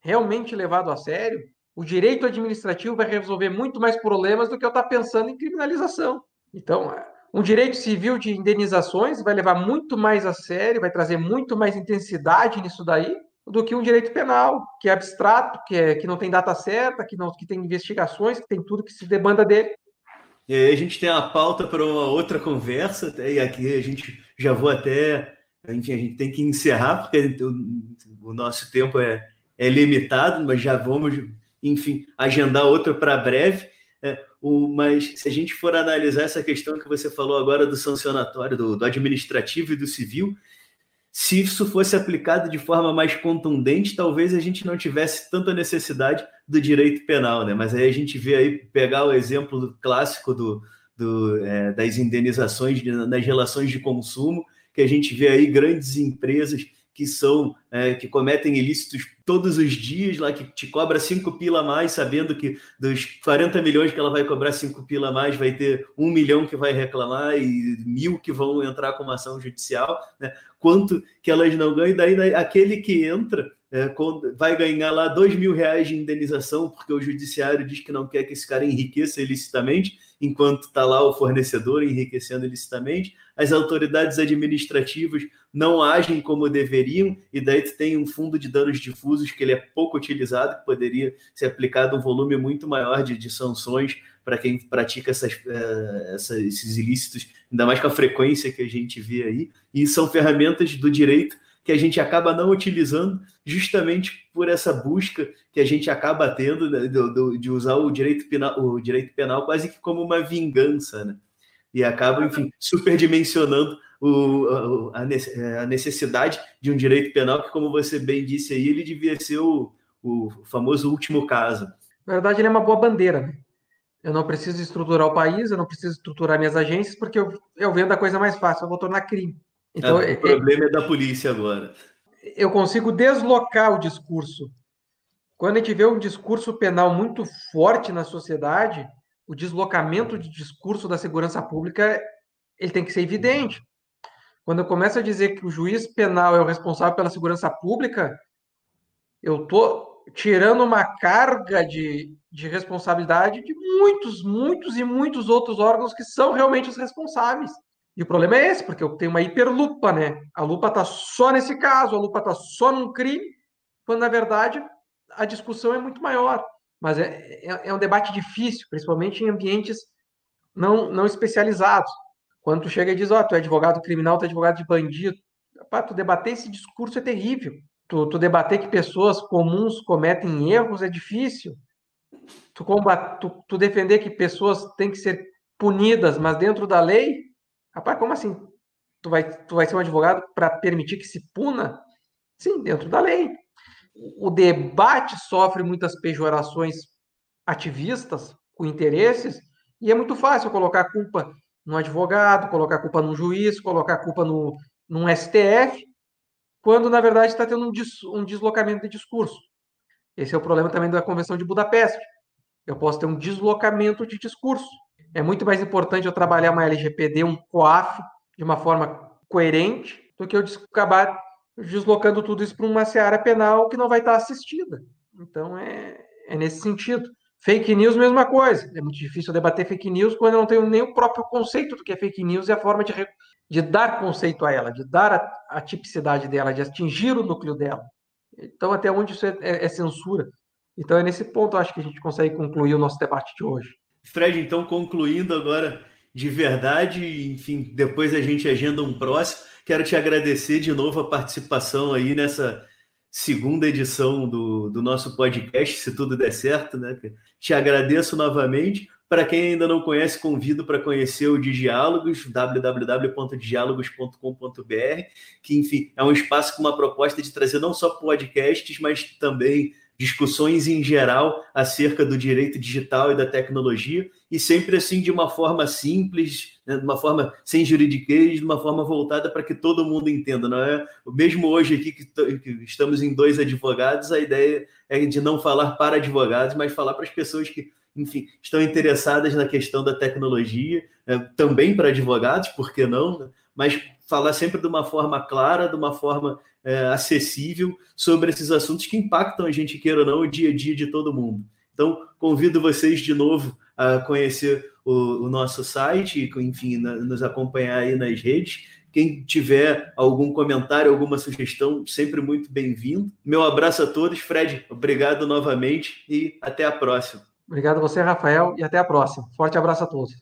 realmente 0.00 0.54
levado 0.54 0.90
a 0.90 0.96
sério, 0.96 1.40
o 1.74 1.84
direito 1.84 2.26
administrativo 2.26 2.96
vai 2.96 3.06
resolver 3.06 3.48
muito 3.48 3.80
mais 3.80 3.96
problemas 3.96 4.48
do 4.48 4.58
que 4.58 4.64
eu 4.64 4.68
estar 4.68 4.84
pensando 4.84 5.30
em 5.30 5.36
criminalização. 5.36 6.22
Então, 6.52 6.94
um 7.32 7.42
direito 7.42 7.76
civil 7.76 8.18
de 8.18 8.34
indenizações 8.34 9.22
vai 9.22 9.34
levar 9.34 9.54
muito 9.54 9.96
mais 9.96 10.24
a 10.24 10.32
sério, 10.32 10.80
vai 10.80 10.90
trazer 10.90 11.16
muito 11.16 11.56
mais 11.56 11.76
intensidade 11.76 12.60
nisso 12.60 12.84
daí 12.84 13.14
do 13.46 13.64
que 13.64 13.74
um 13.74 13.82
direito 13.82 14.12
penal, 14.12 14.66
que 14.80 14.88
é 14.88 14.92
abstrato, 14.92 15.60
que, 15.66 15.76
é, 15.76 15.94
que 15.94 16.06
não 16.06 16.16
tem 16.16 16.30
data 16.30 16.54
certa, 16.54 17.04
que, 17.04 17.16
não, 17.16 17.30
que 17.30 17.46
tem 17.46 17.60
investigações, 17.60 18.40
que 18.40 18.48
tem 18.48 18.62
tudo 18.62 18.82
que 18.82 18.92
se 18.92 19.06
demanda 19.06 19.44
dele. 19.44 19.70
E 20.48 20.54
aí 20.54 20.72
a 20.72 20.76
gente 20.76 21.00
tem 21.00 21.08
a 21.08 21.22
pauta 21.22 21.66
para 21.66 21.84
uma 21.84 22.06
outra 22.06 22.38
conversa, 22.38 23.14
e 23.18 23.40
aqui 23.40 23.74
a 23.74 23.82
gente 23.82 24.22
já 24.38 24.52
vou 24.52 24.70
até. 24.70 25.34
Enfim, 25.68 25.92
a 25.92 25.96
gente 25.96 26.14
tem 26.14 26.30
que 26.30 26.42
encerrar, 26.42 26.98
porque 26.98 27.36
o, 28.22 28.32
nosso 28.32 28.70
tempo 28.70 29.00
é, 29.00 29.28
é 29.58 29.68
limitado, 29.68 30.44
mas 30.44 30.60
já 30.60 30.76
vamos, 30.76 31.14
enfim, 31.60 32.06
agendar 32.16 32.64
outro 32.64 32.94
para 32.94 33.16
breve. 33.16 33.68
É, 34.00 34.24
o, 34.40 34.68
mas 34.68 35.18
se 35.18 35.28
a 35.28 35.32
gente 35.32 35.52
for 35.54 35.74
analisar 35.74 36.22
essa 36.22 36.42
questão 36.42 36.78
que 36.78 36.88
você 36.88 37.10
falou 37.10 37.38
agora 37.38 37.66
do 37.66 37.76
sancionatório, 37.76 38.56
do, 38.56 38.76
do 38.76 38.84
administrativo 38.84 39.72
e 39.72 39.76
do 39.76 39.86
civil, 39.88 40.36
se 41.18 41.40
isso 41.40 41.64
fosse 41.64 41.96
aplicado 41.96 42.50
de 42.50 42.58
forma 42.58 42.92
mais 42.92 43.14
contundente, 43.14 43.96
talvez 43.96 44.34
a 44.34 44.38
gente 44.38 44.66
não 44.66 44.76
tivesse 44.76 45.30
tanta 45.30 45.54
necessidade 45.54 46.22
do 46.46 46.60
direito 46.60 47.06
penal, 47.06 47.42
né? 47.42 47.54
Mas 47.54 47.74
aí 47.74 47.88
a 47.88 47.92
gente 47.92 48.18
vê 48.18 48.34
aí 48.34 48.58
pegar 48.58 49.06
o 49.06 49.14
exemplo 49.14 49.74
clássico 49.80 50.34
do, 50.34 50.60
do 50.94 51.42
é, 51.42 51.72
das 51.72 51.96
indenizações 51.96 52.84
nas 52.84 53.24
relações 53.24 53.70
de 53.70 53.80
consumo, 53.80 54.44
que 54.74 54.82
a 54.82 54.86
gente 54.86 55.14
vê 55.14 55.28
aí 55.28 55.46
grandes 55.46 55.96
empresas 55.96 56.66
que 56.96 57.06
são 57.06 57.54
é, 57.70 57.94
que 57.94 58.08
cometem 58.08 58.56
ilícitos 58.56 59.02
todos 59.26 59.58
os 59.58 59.72
dias 59.72 60.16
lá 60.16 60.32
que 60.32 60.44
te 60.44 60.66
cobra 60.66 60.98
cinco 60.98 61.32
pila 61.32 61.60
a 61.60 61.62
mais, 61.62 61.92
sabendo 61.92 62.34
que 62.34 62.58
dos 62.80 63.04
40 63.22 63.60
milhões 63.60 63.92
que 63.92 64.00
ela 64.00 64.08
vai 64.08 64.24
cobrar 64.24 64.52
cinco 64.52 64.82
pila 64.84 65.08
a 65.08 65.12
mais, 65.12 65.36
vai 65.36 65.52
ter 65.52 65.86
um 65.98 66.10
milhão 66.10 66.46
que 66.46 66.56
vai 66.56 66.72
reclamar 66.72 67.36
e 67.36 67.76
mil 67.84 68.18
que 68.18 68.32
vão 68.32 68.62
entrar 68.62 68.94
com 68.94 69.02
uma 69.02 69.16
ação 69.16 69.38
judicial, 69.38 69.98
né? 70.18 70.32
Quanto 70.66 71.00
que 71.22 71.30
elas 71.30 71.54
não 71.54 71.76
ganham, 71.76 71.96
daí, 71.96 72.16
daí 72.16 72.34
aquele 72.34 72.78
que 72.78 73.04
entra 73.04 73.52
é, 73.70 73.88
vai 74.36 74.58
ganhar 74.58 74.90
lá 74.90 75.06
dois 75.06 75.32
mil 75.36 75.54
reais 75.54 75.86
de 75.86 75.94
indenização, 75.94 76.68
porque 76.68 76.92
o 76.92 77.00
judiciário 77.00 77.64
diz 77.64 77.78
que 77.78 77.92
não 77.92 78.04
quer 78.04 78.24
que 78.24 78.32
esse 78.32 78.44
cara 78.44 78.64
enriqueça 78.64 79.22
ilicitamente, 79.22 79.96
enquanto 80.20 80.64
está 80.64 80.84
lá 80.84 81.08
o 81.08 81.12
fornecedor 81.12 81.84
enriquecendo 81.84 82.46
ilicitamente. 82.46 83.14
As 83.36 83.52
autoridades 83.52 84.18
administrativas 84.18 85.22
não 85.54 85.80
agem 85.80 86.20
como 86.20 86.48
deveriam, 86.48 87.16
e 87.32 87.40
daí 87.40 87.62
tu 87.62 87.76
tem 87.76 87.96
um 87.96 88.04
fundo 88.04 88.36
de 88.36 88.48
danos 88.48 88.80
difusos 88.80 89.30
que 89.30 89.44
ele 89.44 89.52
é 89.52 89.66
pouco 89.72 89.96
utilizado, 89.96 90.58
que 90.58 90.66
poderia 90.66 91.14
ser 91.32 91.46
aplicado 91.46 91.96
um 91.96 92.00
volume 92.00 92.36
muito 92.36 92.66
maior 92.66 93.04
de, 93.04 93.16
de 93.16 93.30
sanções 93.30 93.98
para 94.26 94.36
quem 94.36 94.58
pratica 94.58 95.12
essas, 95.12 95.34
uh, 95.34 96.14
essas, 96.14 96.38
esses 96.40 96.76
ilícitos, 96.76 97.28
ainda 97.50 97.64
mais 97.64 97.78
com 97.78 97.86
a 97.86 97.90
frequência 97.90 98.50
que 98.50 98.60
a 98.60 98.68
gente 98.68 99.00
vê 99.00 99.22
aí, 99.22 99.50
e 99.72 99.86
são 99.86 100.10
ferramentas 100.10 100.74
do 100.74 100.90
direito 100.90 101.36
que 101.62 101.70
a 101.70 101.76
gente 101.76 102.00
acaba 102.00 102.34
não 102.34 102.50
utilizando 102.50 103.20
justamente 103.44 104.28
por 104.34 104.48
essa 104.48 104.72
busca 104.72 105.28
que 105.52 105.60
a 105.60 105.64
gente 105.64 105.88
acaba 105.88 106.28
tendo 106.28 106.68
né, 106.68 106.90
de 107.38 107.50
usar 107.50 107.76
o 107.76 107.88
direito 107.88 108.28
penal, 108.28 108.60
o 108.60 108.80
direito 108.80 109.14
penal 109.14 109.44
quase 109.46 109.68
que 109.68 109.78
como 109.78 110.02
uma 110.02 110.20
vingança, 110.20 111.04
né? 111.04 111.16
E 111.72 111.84
acaba, 111.84 112.24
enfim, 112.24 112.50
superdimensionando 112.58 113.78
o, 114.00 114.90
a, 114.92 115.02
a 115.62 115.66
necessidade 115.66 116.40
de 116.60 116.72
um 116.72 116.76
direito 116.76 117.12
penal 117.12 117.42
que, 117.42 117.50
como 117.50 117.70
você 117.70 117.98
bem 117.98 118.24
disse 118.24 118.54
aí, 118.54 118.68
ele 118.68 118.82
devia 118.82 119.18
ser 119.20 119.38
o, 119.38 119.72
o 120.02 120.30
famoso 120.44 120.90
último 120.90 121.26
caso. 121.26 121.66
Na 122.06 122.14
verdade, 122.14 122.40
ele 122.40 122.48
é 122.48 122.50
uma 122.50 122.60
boa 122.60 122.78
bandeira. 122.78 123.20
Né? 123.20 123.34
Eu 124.06 124.12
não 124.12 124.24
preciso 124.24 124.62
estruturar 124.62 125.08
o 125.08 125.12
país, 125.12 125.50
eu 125.50 125.56
não 125.56 125.66
preciso 125.66 125.94
estruturar 125.94 126.38
minhas 126.38 126.54
agências, 126.54 126.94
porque 126.94 127.18
eu, 127.18 127.42
eu 127.56 127.74
vendo 127.74 127.90
a 127.90 127.96
coisa 127.96 128.20
mais 128.20 128.36
fácil, 128.36 128.64
eu 128.64 128.68
vou 128.68 128.78
tornar 128.78 129.00
crime. 129.00 129.36
Então, 129.74 130.00
é, 130.00 130.12
o 130.12 130.20
problema 130.20 130.64
é, 130.64 130.68
é 130.68 130.70
da 130.70 130.86
polícia 130.86 131.28
agora. 131.28 131.74
Eu 132.36 132.52
consigo 132.52 132.92
deslocar 132.92 133.74
o 133.74 133.80
discurso. 133.80 134.48
Quando 135.36 135.56
a 135.56 135.58
gente 135.58 135.74
vê 135.74 135.84
um 135.84 135.98
discurso 135.98 136.56
penal 136.56 136.94
muito 136.94 137.24
forte 137.50 137.90
na 137.90 138.04
sociedade, 138.04 138.86
o 139.26 139.34
deslocamento 139.34 140.16
de 140.16 140.28
discurso 140.28 140.86
da 140.86 140.96
segurança 140.96 141.42
pública 141.42 142.00
ele 142.60 142.70
tem 142.70 142.84
que 142.84 142.92
ser 142.92 143.00
evidente. 143.00 143.60
Quando 144.44 144.60
eu 144.60 144.66
começo 144.66 145.00
a 145.00 145.02
dizer 145.02 145.30
que 145.30 145.44
o 145.44 145.50
juiz 145.50 145.84
penal 145.92 146.36
é 146.36 146.40
o 146.40 146.46
responsável 146.46 146.94
pela 146.94 147.10
segurança 147.10 147.50
pública, 147.50 148.16
eu 149.20 149.42
estou 149.42 149.85
tirando 150.14 150.62
uma 150.62 150.84
carga 150.98 151.64
de, 151.64 152.14
de 152.30 152.48
responsabilidade 152.48 153.42
de 153.42 153.54
muitos, 153.54 154.22
muitos 154.22 154.76
e 154.76 154.84
muitos 154.84 155.28
outros 155.28 155.58
órgãos 155.58 155.92
que 155.94 156.04
são 156.04 156.32
realmente 156.32 156.68
os 156.68 156.76
responsáveis. 156.76 157.50
E 157.96 158.02
o 158.02 158.06
problema 158.06 158.36
é 158.36 158.48
esse, 158.48 158.62
porque 158.62 158.84
eu 158.84 158.96
tenho 158.96 159.10
uma 159.10 159.22
hiperlupa, 159.22 159.92
né? 159.92 160.20
A 160.34 160.42
lupa 160.42 160.68
está 160.68 160.84
só 160.84 161.32
nesse 161.32 161.58
caso, 161.58 161.96
a 161.96 161.98
lupa 161.98 162.18
está 162.18 162.34
só 162.34 162.70
num 162.70 162.92
crime, 162.92 163.24
quando 163.86 164.00
na 164.00 164.08
verdade 164.08 164.62
a 165.12 165.24
discussão 165.24 165.74
é 165.74 165.78
muito 165.78 166.02
maior. 166.02 166.44
Mas 166.80 166.98
é, 166.98 167.40
é, 167.42 167.68
é 167.68 167.74
um 167.74 167.78
debate 167.78 168.12
difícil, 168.12 168.66
principalmente 168.68 169.24
em 169.24 169.30
ambientes 169.30 169.78
não, 170.54 170.90
não 170.90 171.06
especializados. 171.06 171.90
Quando 172.42 172.62
tu 172.62 172.68
chega 172.68 172.92
e 172.92 172.94
diz, 172.94 173.10
ó, 173.10 173.20
oh, 173.20 173.24
tu 173.24 173.34
é 173.34 173.38
advogado 173.38 173.80
criminal, 173.80 174.18
tu 174.18 174.24
é 174.24 174.26
advogado 174.26 174.58
de 174.58 174.66
bandido. 174.66 175.16
Pá, 175.70 175.82
tu 175.82 175.94
debater 175.94 176.34
esse 176.34 176.50
discurso 176.50 176.98
é 176.98 177.02
terrível. 177.02 177.52
Tu, 177.88 178.06
tu 178.08 178.18
debater 178.18 178.58
que 178.58 178.68
pessoas 178.68 179.20
comuns 179.20 179.80
cometem 179.82 180.52
erros 180.52 180.82
é 180.82 180.88
difícil. 180.88 181.54
Tu, 182.54 182.64
combat, 182.64 183.18
tu, 183.20 183.44
tu 183.48 183.56
defender 183.56 183.98
que 183.98 184.10
pessoas 184.10 184.64
têm 184.76 184.90
que 184.90 184.96
ser 184.96 185.24
punidas, 185.58 186.18
mas 186.18 186.36
dentro 186.38 186.66
da 186.66 186.80
lei, 186.80 187.26
Rapaz, 187.76 187.98
como 187.98 188.14
assim? 188.14 188.34
Tu 189.02 189.10
vai, 189.10 189.44
tu 189.46 189.56
vai 189.56 189.66
ser 189.66 189.76
um 189.76 189.80
advogado 189.80 190.24
para 190.34 190.48
permitir 190.48 190.96
que 190.96 191.04
se 191.04 191.30
puna? 191.34 191.78
Sim, 192.38 192.62
dentro 192.62 192.88
da 192.88 193.00
lei. 193.00 193.30
O 194.18 194.30
debate 194.30 195.14
sofre 195.28 195.62
muitas 195.62 196.00
pejorações 196.00 196.76
ativistas, 197.46 198.34
com 198.54 198.64
interesses, 198.64 199.38
e 199.78 199.92
é 199.92 199.94
muito 199.94 200.16
fácil 200.16 200.50
colocar 200.50 200.80
a 200.80 200.90
culpa 200.90 201.30
no 201.66 201.76
advogado, 201.76 202.48
colocar 202.48 202.76
a 202.76 202.80
culpa 202.80 203.02
no 203.02 203.14
juiz, 203.14 203.60
colocar 203.60 203.94
a 203.94 204.04
culpa 204.04 204.24
no, 204.24 204.56
num 204.88 205.06
STF, 205.06 205.85
quando 206.66 206.90
na 206.90 207.00
verdade 207.00 207.28
está 207.28 207.46
tendo 207.46 207.64
um, 207.64 208.18
um 208.18 208.24
deslocamento 208.24 208.82
de 208.82 208.88
discurso. 208.88 209.38
Esse 210.16 210.34
é 210.34 210.36
o 210.36 210.40
problema 210.40 210.68
também 210.68 210.90
da 210.90 211.00
Convenção 211.00 211.36
de 211.36 211.44
Budapeste. 211.44 212.04
Eu 212.66 212.74
posso 212.74 212.98
ter 212.98 213.06
um 213.06 213.14
deslocamento 213.16 214.04
de 214.04 214.18
discurso. 214.18 214.66
É 215.14 215.22
muito 215.22 215.46
mais 215.46 215.60
importante 215.60 216.06
eu 216.06 216.12
trabalhar 216.12 216.50
uma 216.50 216.64
LGPD, 216.64 217.22
um 217.22 217.36
COAF, 217.36 218.02
de 218.36 218.42
uma 218.42 218.56
forma 218.56 219.16
coerente, 219.28 219.96
do 220.18 220.26
que 220.26 220.36
eu 220.36 220.42
acabar 220.72 221.16
deslocando 221.56 222.20
tudo 222.20 222.42
isso 222.42 222.56
para 222.56 222.66
uma 222.66 222.84
seara 222.84 223.16
penal 223.20 223.68
que 223.68 223.76
não 223.76 223.88
vai 223.88 224.00
estar 224.00 224.16
assistida. 224.16 224.82
Então, 225.20 225.56
é, 225.56 225.96
é 226.26 226.34
nesse 226.34 226.62
sentido. 226.62 227.08
Fake 227.46 227.76
news, 227.76 227.94
mesma 227.94 228.26
coisa. 228.26 228.68
É 228.74 228.80
muito 228.80 228.98
difícil 228.98 229.32
debater 229.32 229.64
fake 229.68 229.88
news 229.88 230.16
quando 230.16 230.34
eu 230.34 230.40
não 230.40 230.48
tenho 230.48 230.68
nem 230.68 230.82
o 230.82 230.92
próprio 230.92 231.22
conceito 231.22 231.76
do 231.76 231.84
que 231.84 231.92
é 231.92 231.96
fake 231.96 232.24
news 232.24 232.48
e 232.48 232.52
a 232.52 232.56
forma 232.56 232.82
de, 232.82 232.92
de 233.48 233.62
dar 233.62 234.00
conceito 234.00 234.44
a 234.44 234.50
ela, 234.50 234.72
de 234.72 234.84
dar 234.84 235.12
a, 235.12 235.32
a, 235.50 235.60
tipicidade 235.60 236.26
dela, 236.26 236.52
de 236.52 236.60
atingir 236.60 237.16
o 237.16 237.22
núcleo 237.22 237.54
dela. 237.54 237.84
Então, 238.36 238.72
até 238.72 238.90
onde 238.90 239.12
isso 239.12 239.24
é, 239.24 239.38
é, 239.40 239.64
é 239.64 239.68
censura? 239.68 240.28
Então, 240.76 240.98
é 240.98 241.04
nesse 241.04 241.22
ponto, 241.22 241.56
acho 241.56 241.72
que 241.72 241.78
a 241.78 241.84
gente 241.84 242.00
consegue 242.00 242.34
concluir 242.34 242.74
o 242.74 242.78
nosso 242.78 242.98
debate 242.98 243.32
de 243.38 243.44
hoje. 243.44 243.68
Fred, 244.02 244.40
então, 244.40 244.64
concluindo 244.64 245.32
agora 245.32 245.86
de 246.12 246.28
verdade, 246.28 247.30
enfim, 247.32 247.72
depois 247.76 248.12
a 248.12 248.20
gente 248.20 248.48
agenda 248.48 248.82
um 248.82 248.98
próximo. 248.98 249.44
Quero 249.64 249.84
te 249.84 249.94
agradecer 249.94 250.58
de 250.58 250.72
novo 250.72 250.98
a 250.98 251.08
participação 251.08 251.94
aí 251.94 252.12
nessa 252.12 252.66
segunda 253.16 253.66
edição 253.66 254.28
do, 254.28 254.68
do 254.68 254.82
nosso 254.82 255.16
podcast, 255.16 255.78
se 255.78 255.96
tudo 255.96 256.18
der 256.18 256.34
certo, 256.34 256.76
né? 256.76 257.00
Te 257.40 257.54
agradeço 257.54 258.14
novamente. 258.14 258.90
Para 259.08 259.24
quem 259.24 259.52
ainda 259.52 259.66
não 259.66 259.80
conhece, 259.80 260.18
convido 260.18 260.66
para 260.66 260.78
conhecer 260.78 261.26
o 261.28 261.40
Diálogos, 261.40 262.30
www.diálogos.com.br, 262.30 265.02
que, 265.42 265.58
enfim, 265.58 265.90
é 265.96 266.04
um 266.04 266.12
espaço 266.12 266.54
com 266.54 266.62
uma 266.62 266.76
proposta 266.76 267.22
de 267.22 267.32
trazer 267.32 267.58
não 267.58 267.72
só 267.72 267.88
podcasts, 267.88 268.78
mas 268.80 269.02
também 269.18 269.72
discussões 269.98 270.68
em 270.68 270.84
geral 270.84 271.42
acerca 271.54 272.04
do 272.04 272.18
direito 272.18 272.58
digital 272.58 273.12
e 273.12 273.16
da 273.16 273.24
tecnologia, 273.24 274.10
e 274.30 274.38
sempre 274.38 274.76
assim 274.76 275.00
de 275.00 275.10
uma 275.10 275.30
forma 275.30 275.66
simples, 275.66 276.55
né, 276.66 276.76
de 276.76 276.84
uma 276.84 276.96
forma 276.96 277.32
sem 277.44 277.64
juridiquês, 277.64 278.38
de 278.38 278.44
uma 278.44 278.60
forma 278.60 278.84
voltada 278.84 279.30
para 279.30 279.42
que 279.42 279.54
todo 279.54 279.84
mundo 279.84 280.10
entenda. 280.10 280.48
Não 280.48 280.58
é? 280.58 280.86
Mesmo 281.06 281.48
hoje 281.48 281.74
aqui 281.76 281.92
que, 281.92 282.04
que 282.38 282.50
estamos 282.64 283.02
em 283.02 283.14
dois 283.14 283.38
advogados, 283.38 284.10
a 284.10 284.18
ideia 284.18 284.66
é 284.88 285.04
de 285.06 285.20
não 285.20 285.40
falar 285.40 285.72
para 285.72 285.96
advogados, 285.96 286.56
mas 286.56 286.72
falar 286.72 286.94
para 286.94 287.04
as 287.04 287.10
pessoas 287.10 287.48
que 287.48 287.70
enfim, 287.96 288.28
estão 288.42 288.60
interessadas 288.60 289.34
na 289.34 289.48
questão 289.48 289.82
da 289.82 289.94
tecnologia, 289.94 290.84
é, 291.06 291.18
também 291.18 291.74
para 291.74 291.88
advogados, 291.88 292.48
por 292.50 292.72
que 292.72 292.86
não? 292.86 293.18
Né? 293.18 293.28
Mas 293.54 293.80
falar 294.06 294.32
sempre 294.32 294.60
de 294.60 294.66
uma 294.66 294.84
forma 294.84 295.20
clara, 295.22 295.68
de 295.68 295.74
uma 295.74 295.92
forma 295.92 296.38
é, 296.62 296.86
acessível 296.86 297.76
sobre 297.94 298.30
esses 298.30 298.50
assuntos 298.50 298.86
que 298.86 298.96
impactam 298.96 299.46
a 299.46 299.50
gente, 299.50 299.78
queira 299.78 300.00
ou 300.00 300.06
não, 300.06 300.20
o 300.20 300.26
dia 300.26 300.50
a 300.50 300.54
dia 300.54 300.76
de 300.76 300.88
todo 300.88 301.12
mundo. 301.12 301.44
Então, 301.72 302.06
convido 302.18 302.60
vocês 302.60 303.00
de 303.00 303.14
novo 303.14 303.56
a 303.76 303.98
conhecer 303.98 304.72
o, 304.86 305.24
o 305.24 305.28
nosso 305.28 305.64
site, 305.64 306.30
enfim, 306.36 306.78
na, 306.78 306.94
nos 306.94 307.20
acompanhar 307.22 307.80
aí 307.80 307.96
nas 307.96 308.22
redes. 308.22 308.68
Quem 308.92 309.24
tiver 309.24 309.92
algum 309.96 310.32
comentário, 310.32 310.90
alguma 310.90 311.18
sugestão, 311.18 311.84
sempre 311.86 312.22
muito 312.22 312.50
bem-vindo. 312.50 313.10
Meu 313.24 313.42
abraço 313.42 313.82
a 313.82 313.86
todos. 313.86 314.20
Fred, 314.20 314.64
obrigado 314.70 315.26
novamente 315.26 316.04
e 316.08 316.38
até 316.40 316.64
a 316.64 316.72
próxima. 316.72 317.22
Obrigado 317.48 317.76
a 317.78 317.80
você, 317.80 318.00
Rafael, 318.00 318.54
e 318.56 318.62
até 318.62 318.78
a 318.78 318.84
próxima. 318.84 319.28
Forte 319.36 319.58
abraço 319.58 319.84
a 319.84 319.86
todos. 319.86 320.14